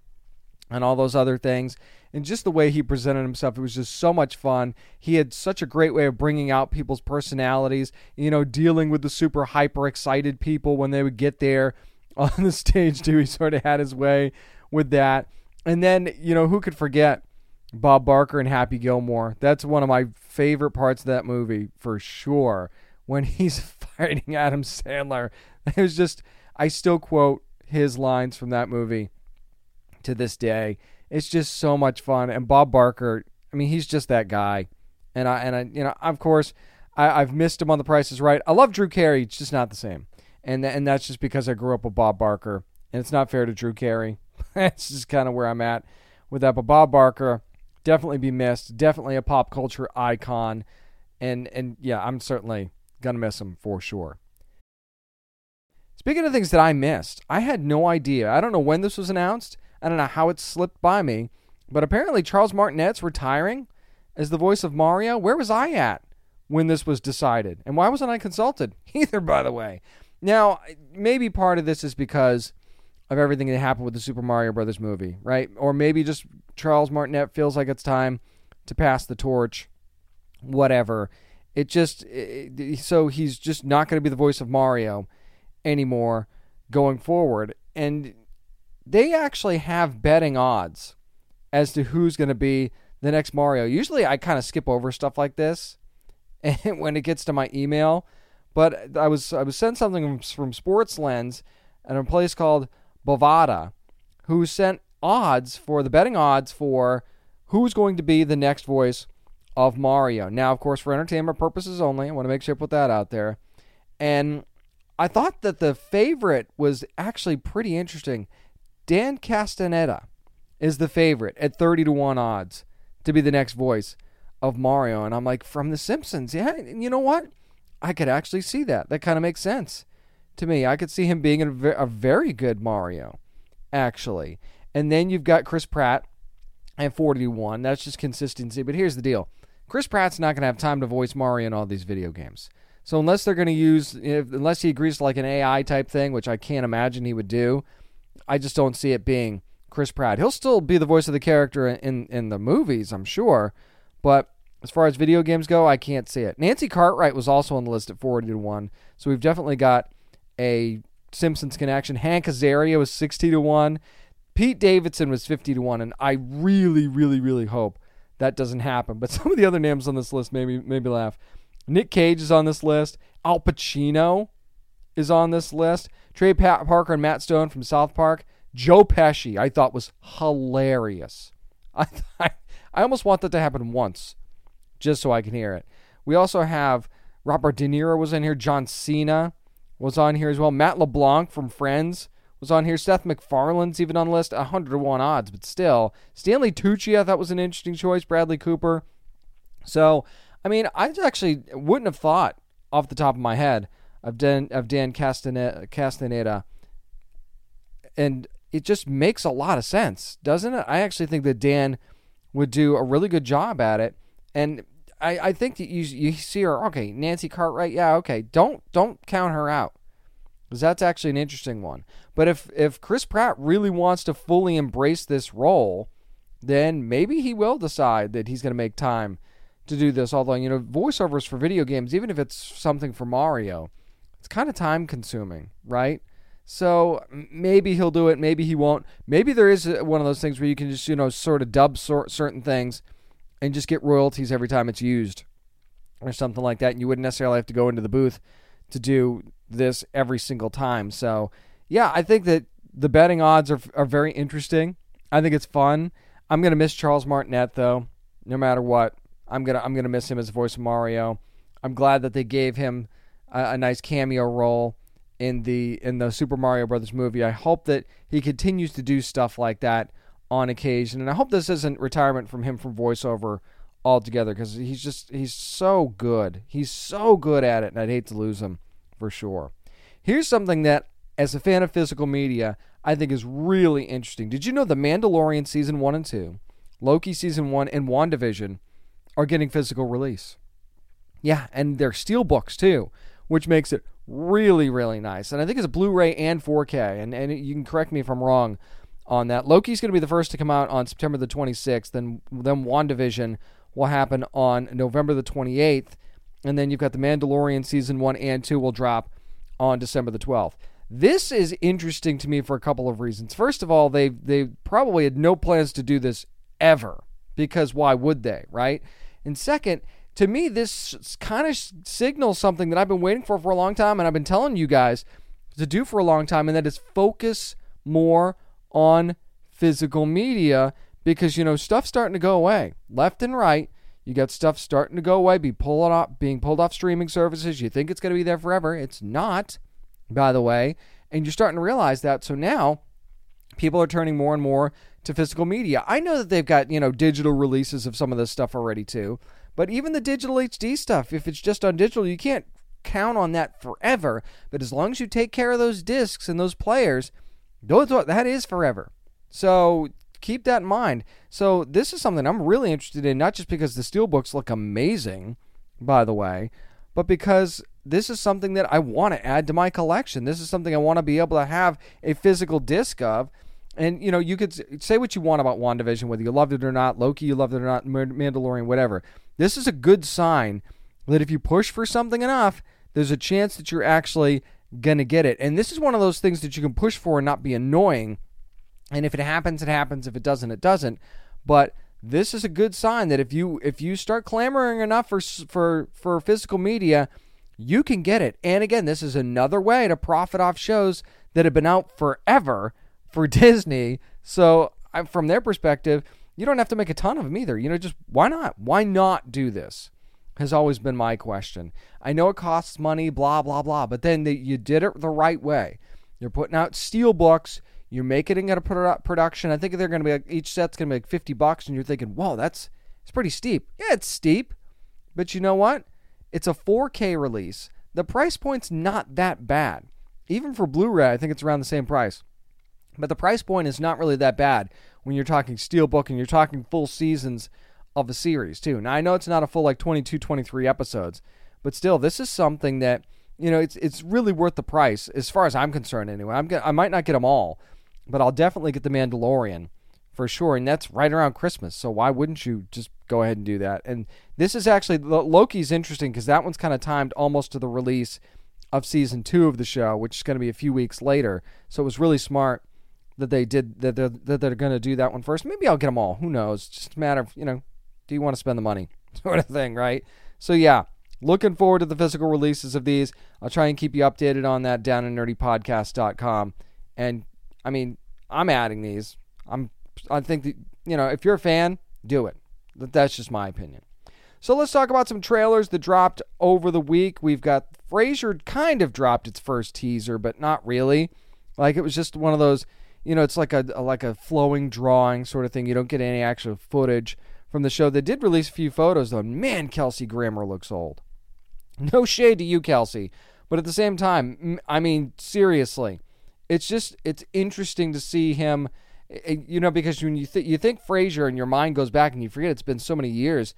[0.70, 1.76] and all those other things.
[2.14, 4.76] And just the way he presented himself, it was just so much fun.
[4.98, 9.02] He had such a great way of bringing out people's personalities, you know, dealing with
[9.02, 11.74] the super hyper excited people when they would get there
[12.16, 13.18] on the stage, too.
[13.18, 14.30] He sort of had his way
[14.70, 15.26] with that.
[15.66, 17.24] And then, you know, who could forget
[17.72, 19.36] Bob Barker and Happy Gilmore?
[19.40, 22.70] That's one of my favorite parts of that movie for sure.
[23.06, 23.58] When he's
[23.98, 25.30] fighting Adam Sandler,
[25.66, 26.22] it was just,
[26.56, 29.10] I still quote his lines from that movie
[30.02, 30.78] to this day.
[31.10, 32.30] It's just so much fun.
[32.30, 34.68] And Bob Barker, I mean, he's just that guy.
[35.14, 36.52] And I and I, you know, of course,
[36.96, 38.42] I, have missed him on The Price Is Right.
[38.46, 39.22] I love Drew Carey.
[39.22, 40.06] It's just not the same.
[40.42, 43.46] And and that's just because I grew up with Bob Barker, and it's not fair
[43.46, 44.18] to Drew Carey.
[44.56, 45.84] it's just kind of where I'm at
[46.30, 46.54] with that.
[46.54, 47.42] But Bob Barker
[47.84, 48.76] definitely be missed.
[48.76, 50.64] Definitely a pop culture icon.
[51.20, 52.70] And and yeah, I'm certainly
[53.04, 54.18] gonna miss him for sure.
[55.96, 58.30] Speaking of things that I missed, I had no idea.
[58.30, 59.56] I don't know when this was announced.
[59.80, 61.30] I don't know how it slipped by me,
[61.70, 63.68] but apparently Charles Martinet's retiring
[64.16, 65.16] as the voice of Mario.
[65.16, 66.02] Where was I at
[66.48, 67.60] when this was decided?
[67.64, 68.74] And why wasn't I consulted?
[68.94, 69.80] Either, by the way.
[70.20, 70.60] Now,
[70.92, 72.52] maybe part of this is because
[73.10, 75.50] of everything that happened with the Super Mario Brothers movie, right?
[75.56, 76.24] Or maybe just
[76.56, 78.20] Charles Martinet feels like it's time
[78.66, 79.68] to pass the torch,
[80.40, 81.10] whatever.
[81.54, 85.08] It just it, so he's just not going to be the voice of Mario
[85.64, 86.28] anymore
[86.70, 87.54] going forward.
[87.76, 88.14] And
[88.86, 90.96] they actually have betting odds
[91.52, 93.64] as to who's going to be the next Mario.
[93.64, 95.78] Usually I kind of skip over stuff like this
[96.42, 98.06] and when it gets to my email,
[98.52, 101.42] but I was I was sent something from Sports Lens
[101.84, 102.68] at a place called
[103.06, 103.72] Bovada
[104.26, 107.04] who sent odds for the betting odds for
[107.46, 109.06] who's going to be the next voice
[109.56, 110.28] of Mario.
[110.28, 112.90] Now, of course, for entertainment purposes only, I want to make sure I put that
[112.90, 113.38] out there.
[114.00, 114.44] And
[114.98, 118.26] I thought that the favorite was actually pretty interesting.
[118.86, 120.06] Dan Castaneda
[120.60, 122.64] is the favorite at 30 to 1 odds
[123.04, 123.96] to be the next voice
[124.42, 125.04] of Mario.
[125.04, 126.34] And I'm like, from The Simpsons.
[126.34, 127.26] Yeah, and you know what?
[127.80, 128.88] I could actually see that.
[128.88, 129.84] That kind of makes sense
[130.36, 130.66] to me.
[130.66, 133.18] I could see him being a, very good Mario,
[133.72, 134.38] actually.
[134.74, 136.04] And then you've got Chris Pratt
[136.78, 137.62] at 41.
[137.62, 138.62] That's just consistency.
[138.62, 139.28] But here's the deal
[139.68, 142.50] Chris Pratt's not going to have time to voice Mario in all these video games.
[142.84, 145.88] So unless they're going to use, if, unless he agrees to like an AI type
[145.88, 147.64] thing, which I can't imagine he would do,
[148.28, 150.18] I just don't see it being Chris Pratt.
[150.18, 153.52] He'll still be the voice of the character in in the movies, I'm sure,
[154.02, 154.30] but
[154.62, 156.38] as far as video games go, I can't see it.
[156.38, 158.70] Nancy Cartwright was also on the list at 40 to 1.
[158.96, 159.92] So we've definitely got
[160.40, 160.80] a
[161.12, 161.96] Simpsons connection.
[161.96, 163.78] Hank Azaria was 60 to 1.
[164.34, 167.78] Pete Davidson was 50 to 1 and I really really really hope
[168.18, 168.98] that doesn't happen.
[168.98, 171.18] But some of the other names on this list made me laugh.
[171.66, 172.98] Nick Cage is on this list.
[173.24, 174.28] Al Pacino
[174.96, 175.88] is on this list.
[176.12, 178.24] Trey Parker and Matt Stone from South Park.
[178.54, 181.32] Joe Pesci, I thought was hilarious.
[181.74, 181.86] I,
[182.20, 182.30] I,
[182.72, 184.14] I almost want that to happen once,
[184.78, 185.66] just so I can hear it.
[186.04, 186.88] We also have
[187.24, 188.34] Robert De Niro was in here.
[188.34, 189.32] John Cena
[189.78, 190.50] was on here as well.
[190.50, 192.08] Matt LeBlanc from Friends
[192.44, 192.76] was on here.
[192.76, 194.32] Seth MacFarlane's even on the list.
[194.32, 195.94] 101 odds, but still.
[196.12, 198.04] Stanley Tucci, I thought was an interesting choice.
[198.04, 198.84] Bradley Cooper.
[199.64, 200.04] So,
[200.44, 202.38] I mean, I actually wouldn't have thought
[202.70, 203.68] off the top of my head
[204.02, 206.44] of Dan of Dan Castaneda, Castaneda,
[207.96, 210.64] and it just makes a lot of sense, doesn't it?
[210.68, 211.78] I actually think that Dan
[212.34, 213.96] would do a really good job at it,
[214.34, 214.64] and
[215.00, 219.04] I, I think that you you see her okay, Nancy Cartwright, yeah, okay, don't don't
[219.06, 219.72] count her out
[220.54, 221.84] because that's actually an interesting one.
[222.14, 225.88] But if if Chris Pratt really wants to fully embrace this role,
[226.40, 229.18] then maybe he will decide that he's going to make time
[229.66, 230.14] to do this.
[230.14, 233.68] Although, you know, voiceovers for video games, even if it's something for Mario,
[234.20, 236.00] it's kind of time consuming, right?
[236.44, 238.86] So maybe he'll do it, maybe he won't.
[239.08, 241.42] Maybe there is uh, one of those things where you can just, you know, sort
[241.42, 242.80] of dub sort certain things
[243.42, 245.24] and just get royalties every time it's used
[246.00, 246.70] or something like that.
[246.70, 248.20] And you wouldn't necessarily have to go into the booth
[248.70, 249.22] to do
[249.56, 250.90] this every single time.
[250.90, 251.30] So,
[251.68, 254.76] yeah, I think that the betting odds are, are very interesting.
[255.10, 255.92] I think it's fun.
[256.28, 257.88] I'm going to miss Charles Martinet, though,
[258.24, 258.94] no matter what.
[259.28, 261.18] I'm gonna I'm gonna miss him as voice of Mario.
[261.62, 262.88] I'm glad that they gave him
[263.32, 264.76] a, a, nice cameo role
[265.18, 267.24] in the in the Super Mario Brothers movie.
[267.24, 269.90] I hope that he continues to do stuff like that
[270.30, 273.40] on occasion, and I hope this isn't retirement from him from voiceover
[273.84, 276.42] altogether because he's just he's so good.
[276.46, 278.58] He's so good at it, and I'd hate to lose him
[279.04, 279.52] for sure.
[280.00, 280.88] Here's something that,
[281.18, 284.30] as a fan of physical media, I think is really interesting.
[284.30, 286.38] Did you know The Mandalorian season one and two,
[286.80, 288.60] Loki season one, and WandaVision
[289.14, 290.38] are getting physical release?
[291.20, 292.90] Yeah, and they're steel books too,
[293.28, 295.30] which makes it really, really nice.
[295.32, 297.02] And I think it's a Blu-ray and 4K.
[297.02, 298.56] And and you can correct me if I'm wrong
[299.06, 299.46] on that.
[299.46, 301.90] Loki's going to be the first to come out on September the 26th.
[301.90, 303.36] Then then WandaVision
[303.74, 305.92] will happen on November the 28th,
[306.44, 309.10] and then you've got the Mandalorian season one and two will drop
[309.58, 310.54] on December the 12th.
[310.90, 313.34] This is interesting to me for a couple of reasons.
[313.34, 316.26] First of all, they they probably had no plans to do this
[316.60, 318.82] ever because why would they, right?
[319.24, 319.80] And second,
[320.16, 323.74] to me, this kind of signals something that I've been waiting for for a long
[323.74, 325.04] time, and I've been telling you guys
[325.56, 328.36] to do for a long time, and that is focus more
[328.70, 329.16] on
[329.50, 333.70] physical media because you know stuff's starting to go away left and right.
[334.04, 337.60] You got stuff starting to go away, be pulling off, being pulled off streaming services.
[337.60, 338.76] You think it's going to be there forever.
[338.76, 339.58] It's not,
[340.10, 340.76] by the way,
[341.10, 342.22] and you're starting to realize that.
[342.22, 342.80] So now,
[343.56, 344.72] people are turning more and more
[345.04, 345.84] to physical media.
[345.86, 348.84] I know that they've got you know digital releases of some of this stuff already
[348.84, 349.18] too,
[349.56, 352.44] but even the digital HD stuff, if it's just on digital, you can't
[352.82, 354.22] count on that forever.
[354.50, 357.10] But as long as you take care of those discs and those players,
[357.62, 358.92] those that is forever.
[359.30, 359.88] So
[360.24, 361.04] keep that in mind.
[361.28, 365.36] So this is something I'm really interested in, not just because the steelbooks look amazing,
[365.80, 366.50] by the way,
[366.94, 370.24] but because this is something that I want to add to my collection.
[370.24, 373.28] This is something I want to be able to have a physical disc of.
[373.76, 376.64] And you know, you could say what you want about WandaVision, whether you loved it
[376.64, 379.02] or not, Loki, you loved it or not, Mandalorian, whatever.
[379.36, 380.62] This is a good sign
[381.06, 382.62] that if you push for something enough,
[382.94, 384.42] there's a chance that you're actually
[384.80, 385.36] going to get it.
[385.38, 387.52] And this is one of those things that you can push for and not be
[387.52, 388.16] annoying
[388.90, 390.06] and if it happens, it happens.
[390.06, 390.98] If it doesn't, it doesn't.
[391.46, 395.20] But this is a good sign that if you if you start clamoring enough for
[395.20, 397.08] for for physical media,
[397.56, 398.36] you can get it.
[398.44, 402.74] And again, this is another way to profit off shows that have been out forever
[403.08, 404.00] for Disney.
[404.22, 404.72] So
[405.08, 406.04] from their perspective,
[406.36, 407.58] you don't have to make a ton of them either.
[407.58, 408.58] You know, just why not?
[408.58, 409.90] Why not do this?
[410.38, 411.72] Has always been my question.
[412.02, 415.08] I know it costs money, blah blah blah, but then the, you did it the
[415.08, 415.78] right way.
[416.18, 417.62] You're putting out steel books
[417.94, 419.50] you're making it a production.
[419.50, 421.66] I think they're going to be like, each set's going to be like 50 bucks,
[421.66, 422.70] and you're thinking, whoa, that's
[423.02, 423.68] it's pretty steep.
[423.78, 424.54] Yeah, it's steep,
[425.14, 425.84] but you know what?
[426.32, 427.70] It's a 4K release.
[427.92, 429.84] The price point's not that bad.
[430.26, 432.22] Even for Blu-ray, I think it's around the same price.
[432.98, 434.70] But the price point is not really that bad
[435.02, 437.50] when you're talking steelbook and you're talking full seasons
[437.96, 438.80] of a series too.
[438.80, 441.22] Now I know it's not a full like 22, 23 episodes,
[441.62, 443.04] but still, this is something that
[443.38, 446.10] you know it's it's really worth the price as far as I'm concerned.
[446.10, 447.58] Anyway, I'm I might not get them all,
[448.06, 449.68] but I'll definitely get The Mandalorian
[450.12, 450.56] for sure.
[450.56, 451.74] And that's right around Christmas.
[451.74, 453.82] So why wouldn't you just go ahead and do that?
[453.84, 457.68] And this is actually, Loki's interesting because that one's kind of timed almost to the
[457.68, 458.20] release
[458.72, 461.42] of season two of the show, which is going to be a few weeks later.
[461.68, 462.62] So it was really smart
[463.18, 465.44] that they did that they're, that they're going to do that one first.
[465.44, 466.16] Maybe I'll get them all.
[466.16, 466.68] Who knows?
[466.68, 467.62] Just a matter of, you know,
[468.06, 468.88] do you want to spend the money
[469.22, 470.04] sort of thing, right?
[470.38, 470.84] So yeah,
[471.20, 473.12] looking forward to the physical releases of these.
[473.40, 476.54] I'll try and keep you updated on that down at nerdypodcast.com.
[476.96, 477.24] And
[477.64, 477.96] I mean,
[478.30, 479.16] I'm adding these.
[479.48, 479.70] I'm.
[480.10, 482.36] I think that you know, if you're a fan, do it.
[482.76, 483.82] That's just my opinion.
[484.40, 487.22] So let's talk about some trailers that dropped over the week.
[487.22, 491.10] We've got Frasier kind of dropped its first teaser, but not really.
[491.56, 492.66] Like it was just one of those,
[493.04, 495.66] you know, it's like a, a like a flowing drawing sort of thing.
[495.66, 497.16] You don't get any actual footage
[497.50, 497.88] from the show.
[497.88, 499.22] They did release a few photos though.
[499.22, 501.00] Man, Kelsey Grammer looks old.
[501.92, 503.10] No shade to you, Kelsey,
[503.48, 506.00] but at the same time, I mean, seriously,
[506.48, 508.68] it's just it's interesting to see him
[509.10, 511.90] eh, eh, you know because when you th- you think Frasier and your mind goes
[511.90, 513.54] back and you forget it's been so many years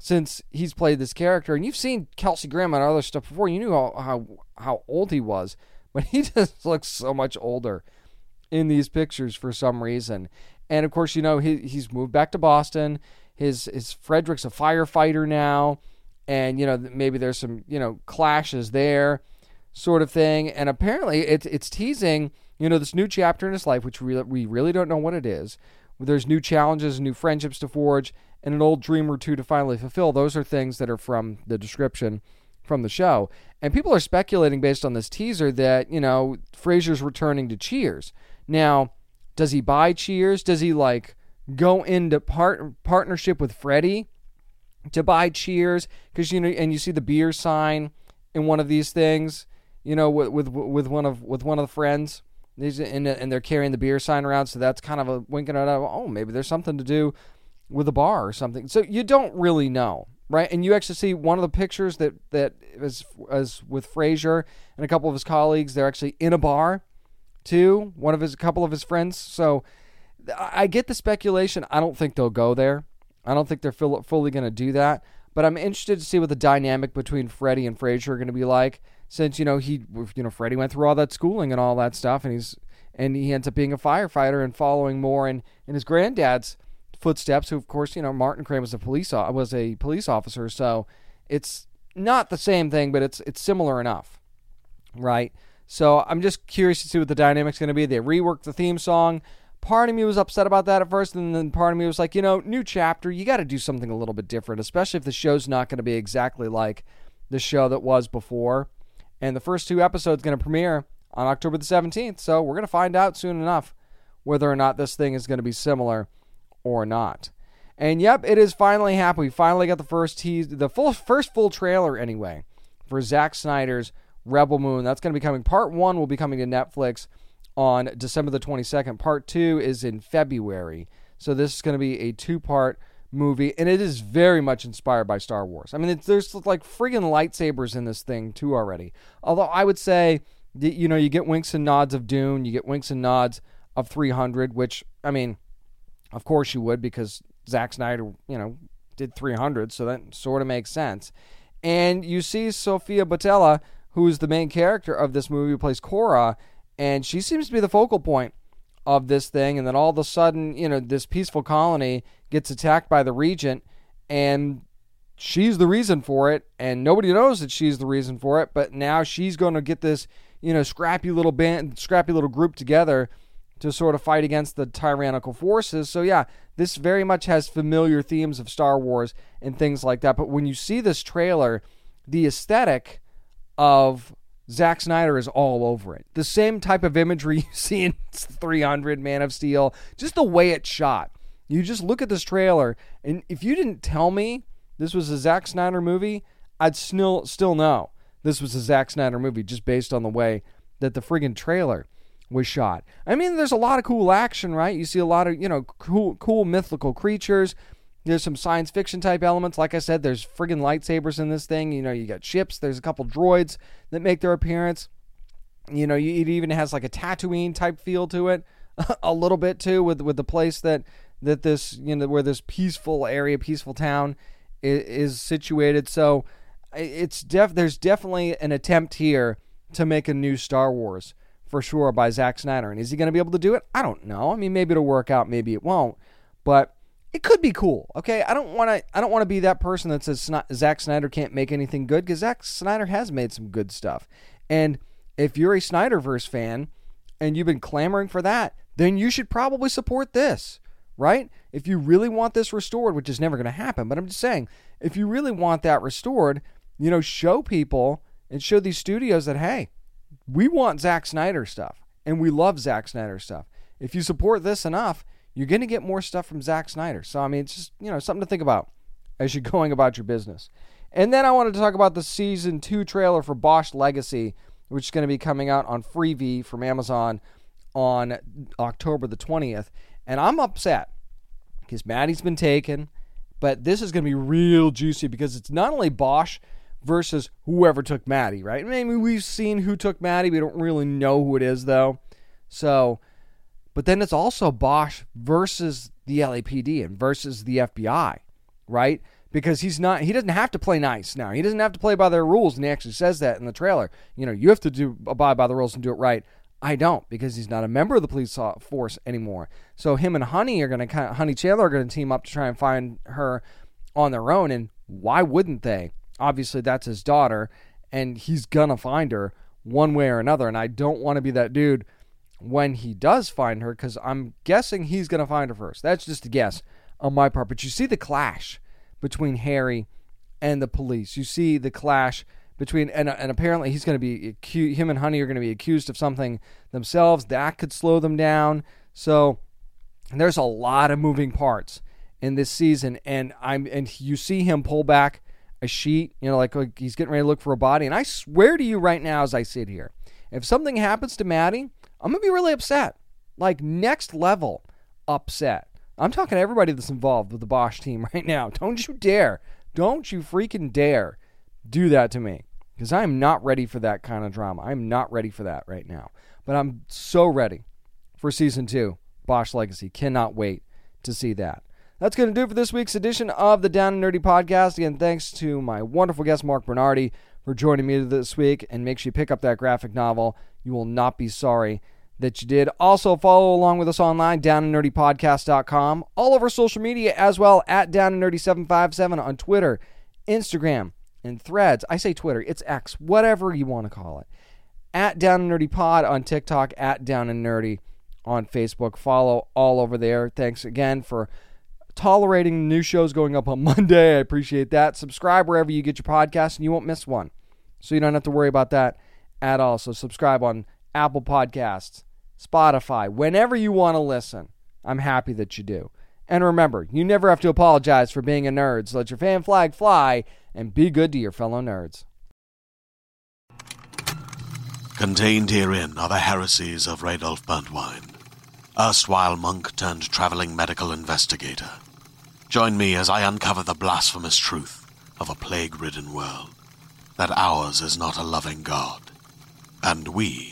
[0.00, 3.58] since he's played this character and you've seen Kelsey Grammer and other stuff before you
[3.58, 4.26] knew how how,
[4.58, 5.56] how old he was
[5.92, 7.84] but he just looks so much older
[8.50, 10.28] in these pictures for some reason
[10.68, 12.98] And of course, you know, he, he's moved back to Boston.
[13.34, 15.80] His his Frederick's a firefighter now,
[16.28, 19.22] and you know maybe there's some you know clashes there,
[19.72, 20.48] sort of thing.
[20.48, 24.20] And apparently, it's it's teasing you know this new chapter in his life, which we
[24.22, 25.58] we really don't know what it is.
[25.98, 28.12] There's new challenges, new friendships to forge,
[28.42, 30.12] and an old dream or two to finally fulfill.
[30.12, 32.20] Those are things that are from the description
[32.62, 33.28] from the show.
[33.60, 38.12] And people are speculating based on this teaser that, you know, Frasier's returning to Cheers.
[38.48, 38.92] Now,
[39.36, 40.42] does he buy Cheers?
[40.42, 41.16] Does he like
[41.56, 44.08] go into part partnership with Freddie
[44.92, 45.88] to buy Cheers?
[46.12, 47.90] Because you know, and you see the beer sign
[48.34, 49.46] in one of these things,
[49.84, 52.22] you know, with with with one of with one of the friends.
[52.58, 55.56] These and, and they're carrying the beer sign around, so that's kind of a winking
[55.56, 57.14] at oh maybe there's something to do
[57.70, 58.68] with a bar or something.
[58.68, 60.48] So you don't really know, right?
[60.52, 64.44] And you actually see one of the pictures that that is as with Frasier
[64.76, 65.74] and a couple of his colleagues.
[65.74, 66.84] They're actually in a bar,
[67.42, 67.94] too.
[67.96, 69.16] One of his, a couple of his friends.
[69.16, 69.64] So
[70.38, 71.64] I get the speculation.
[71.70, 72.84] I don't think they'll go there.
[73.24, 75.02] I don't think they're fully going to do that.
[75.34, 78.32] But I'm interested to see what the dynamic between Freddie and Frasier are going to
[78.32, 78.82] be like,
[79.12, 79.82] since you know he,
[80.14, 82.56] you know, Freddie went through all that schooling and all that stuff, and he's
[82.94, 86.56] and he ends up being a firefighter and following more in in his granddad's
[86.98, 87.50] footsteps.
[87.50, 90.86] Who, of course, you know, Martin Crane was a police was a police officer, so
[91.28, 94.18] it's not the same thing, but it's it's similar enough,
[94.96, 95.30] right?
[95.66, 97.84] So I'm just curious to see what the dynamic's going to be.
[97.84, 99.20] They reworked the theme song.
[99.60, 101.98] Part of me was upset about that at first, and then part of me was
[101.98, 104.96] like, you know, new chapter, you got to do something a little bit different, especially
[104.96, 106.82] if the show's not going to be exactly like
[107.28, 108.70] the show that was before.
[109.22, 112.64] And the first two episodes going to premiere on October the 17th, so we're going
[112.64, 113.72] to find out soon enough
[114.24, 116.08] whether or not this thing is going to be similar
[116.64, 117.30] or not.
[117.78, 119.26] And yep, it is finally happened.
[119.26, 122.44] We finally got the first tease, the full first full trailer anyway,
[122.88, 123.92] for Zack Snyder's
[124.24, 124.84] Rebel Moon.
[124.84, 125.44] That's going to be coming.
[125.44, 127.06] Part one will be coming to Netflix
[127.56, 128.98] on December the 22nd.
[128.98, 130.88] Part two is in February.
[131.18, 132.80] So this is going to be a two part
[133.12, 135.74] movie, and it is very much inspired by Star Wars.
[135.74, 138.92] I mean, there's like friggin' lightsabers in this thing too already.
[139.22, 140.22] Although I would say,
[140.58, 143.40] you know, you get winks and nods of Dune, you get winks and nods
[143.76, 145.36] of 300, which I mean,
[146.12, 148.56] of course you would because Zack Snyder, you know,
[148.96, 151.12] did 300, so that sort of makes sense.
[151.62, 153.60] And you see Sofia Boutella,
[153.90, 156.36] who's the main character of this movie, who plays Kora,
[156.78, 158.34] and she seems to be the focal point
[158.86, 159.58] of this thing.
[159.58, 163.12] And then all of a sudden, you know, this peaceful colony gets attacked by the
[163.12, 163.62] regent,
[164.08, 164.62] and
[165.16, 168.50] she's the reason for it, and nobody knows that she's the reason for it.
[168.54, 170.06] But now she's going to get this,
[170.40, 173.08] you know, scrappy little band, scrappy little group together
[173.60, 175.88] to sort of fight against the tyrannical forces.
[175.88, 176.24] So yeah,
[176.56, 180.16] this very much has familiar themes of Star Wars and things like that.
[180.16, 181.62] But when you see this trailer,
[182.06, 183.00] the aesthetic
[183.56, 184.16] of
[184.50, 186.06] Zack Snyder is all over it.
[186.14, 190.50] The same type of imagery you see in 300 Man of Steel, just the way
[190.50, 191.10] it's shot.
[191.48, 194.44] You just look at this trailer, and if you didn't tell me
[194.78, 196.24] this was a Zack Snyder movie,
[196.58, 197.90] I'd still still know
[198.22, 200.42] this was a Zack Snyder movie just based on the way
[200.80, 201.86] that the friggin' trailer
[202.30, 202.84] was shot.
[203.06, 204.76] I mean, there's a lot of cool action, right?
[204.76, 207.54] You see a lot of you know cool, cool mythical creatures.
[208.04, 209.58] There's some science fiction type elements.
[209.58, 211.72] Like I said, there's friggin' lightsabers in this thing.
[211.72, 212.58] You know, you got ships.
[212.58, 213.58] There's a couple droids
[213.90, 214.88] that make their appearance.
[215.70, 218.44] You know, it even has like a Tatooine type feel to it,
[219.02, 220.82] a little bit too, with with the place that
[221.22, 224.16] that this you know where this peaceful area, peaceful town
[224.62, 225.88] is, is situated.
[225.88, 226.24] So
[226.74, 229.38] it's def there's definitely an attempt here
[229.74, 231.14] to make a new Star Wars
[231.46, 232.70] for sure by Zack Snyder.
[232.70, 233.62] And is he going to be able to do it?
[233.74, 234.32] I don't know.
[234.32, 235.96] I mean, maybe it'll work out, maybe it won't.
[236.44, 236.74] But
[237.12, 237.90] it could be cool.
[237.96, 238.82] Okay, I don't want to.
[238.96, 242.04] I don't want to be that person that says Zack Snyder can't make anything good
[242.04, 244.08] because Zack Snyder has made some good stuff.
[244.48, 244.78] And
[245.16, 246.68] if you're a Snyderverse fan
[247.20, 250.58] and you've been clamoring for that, then you should probably support this,
[250.96, 251.30] right?
[251.52, 254.20] If you really want this restored, which is never going to happen, but I'm just
[254.20, 254.48] saying,
[254.80, 256.40] if you really want that restored,
[256.78, 259.68] you know, show people and show these studios that hey,
[260.26, 263.46] we want Zack Snyder stuff and we love Zack Snyder stuff.
[263.78, 265.04] If you support this enough,
[265.34, 267.02] you're going to get more stuff from Zack Snyder.
[267.02, 268.70] So, I mean, it's just, you know, something to think about
[269.18, 270.48] as you're going about your business.
[270.92, 274.34] And then I wanted to talk about the season two trailer for Bosch Legacy,
[274.68, 277.20] which is going to be coming out on Freevee from Amazon
[277.74, 278.18] on
[278.58, 279.70] October the 20th.
[280.06, 280.90] And I'm upset
[281.60, 282.90] because Maddie's been taken,
[283.40, 286.38] but this is going to be real juicy because it's not only Bosch
[286.84, 288.64] versus whoever took Maddie, right?
[288.64, 290.30] I mean, we've seen who took Maddie.
[290.30, 292.00] We don't really know who it is, though.
[292.48, 293.00] So
[293.74, 298.18] but then it's also Bosch versus the LAPD and versus the FBI,
[298.68, 299.00] right?
[299.30, 301.30] Because he's not he doesn't have to play nice now.
[301.30, 303.52] He doesn't have to play by their rules, and he actually says that in the
[303.52, 303.90] trailer.
[304.14, 306.24] You know, you have to do abide by the rules and do it right.
[306.62, 309.48] I don't because he's not a member of the police force anymore.
[309.74, 312.12] So him and Honey are going to kind of, Honey Chandler are going to team
[312.12, 313.42] up to try and find her
[313.96, 314.52] on their own.
[314.52, 315.90] And why wouldn't they?
[316.20, 317.50] Obviously, that's his daughter,
[317.90, 319.32] and he's going to find her
[319.64, 320.46] one way or another.
[320.46, 321.84] And I don't want to be that dude
[322.42, 325.82] when he does find her because I'm guessing he's going to find her first.
[325.82, 326.62] That's just a guess
[327.00, 327.48] on my part.
[327.48, 328.60] But you see the clash
[329.00, 329.86] between Harry
[330.40, 331.16] and the police.
[331.16, 332.24] You see the clash
[332.58, 335.40] between and uh, and apparently he's going to be him and Honey are going to
[335.40, 336.40] be accused of something
[336.70, 338.62] themselves that could slow them down.
[338.92, 339.38] So
[340.14, 341.80] there's a lot of moving parts
[342.20, 345.22] in this season, and I'm and you see him pull back
[345.62, 347.86] a sheet, you know, like, like he's getting ready to look for a body.
[347.86, 349.92] And I swear to you right now, as I sit here,
[350.30, 351.70] if something happens to Maddie,
[352.02, 352.96] I'm gonna be really upset,
[353.38, 354.64] like next level
[355.06, 355.68] upset.
[355.96, 358.50] I'm talking to everybody that's involved with the Bosch team right now.
[358.50, 359.40] Don't you dare,
[359.74, 361.18] don't you freaking dare
[361.68, 362.42] do that to me
[362.74, 364.62] because I'm not ready for that kind of drama.
[364.62, 366.10] I'm not ready for that right now.
[366.44, 367.62] But I'm so ready
[368.16, 369.88] for season two, Bosch Legacy.
[369.88, 370.64] Cannot wait
[371.04, 371.62] to see that.
[372.00, 374.76] That's going to do it for this week's edition of the Down and Nerdy podcast.
[374.76, 377.12] Again, thanks to my wonderful guest, Marc Bernardin,
[377.44, 378.66] for joining me this week.
[378.68, 380.36] And make sure you pick up that graphic novel.
[380.64, 381.80] You will not be sorry
[382.22, 382.68] that you did.
[382.80, 388.14] Also, follow along with us online, downandnerdypodcast.com, all over social media as well, at Down
[388.14, 389.78] and Nerdy 757 on Twitter,
[390.26, 390.92] Instagram,
[391.22, 391.84] and threads.
[391.90, 394.26] I say Twitter, it's X, whatever you want to call it.
[394.94, 397.78] At Down and Nerdy Pod on TikTok, at Down and Nerdy
[398.24, 398.96] on Facebook.
[398.96, 400.32] Follow all over there.
[400.34, 401.28] Thanks again for
[401.94, 404.16] tolerating new shows going up on Monday.
[404.16, 404.96] I appreciate that.
[404.96, 407.30] Subscribe wherever you get your podcast and you won't miss one.
[407.80, 408.96] So you don't have to worry about that
[409.40, 409.78] at all.
[409.78, 412.04] So subscribe on Apple Podcasts,
[412.42, 414.48] Spotify, whenever you want to listen.
[414.84, 415.90] I'm happy that you do.
[416.28, 418.88] And remember, you never have to apologize for being a nerd.
[418.88, 420.24] So let your fan flag fly
[420.54, 422.04] and be good to your fellow nerds.
[424.96, 428.14] Contained herein are the heresies of Radolf Burntwine,
[428.78, 431.70] erstwhile monk turned traveling medical investigator.
[432.48, 434.86] Join me as I uncover the blasphemous truth
[435.18, 436.50] of a plague ridden world
[437.16, 439.10] that ours is not a loving God,
[439.82, 440.51] and we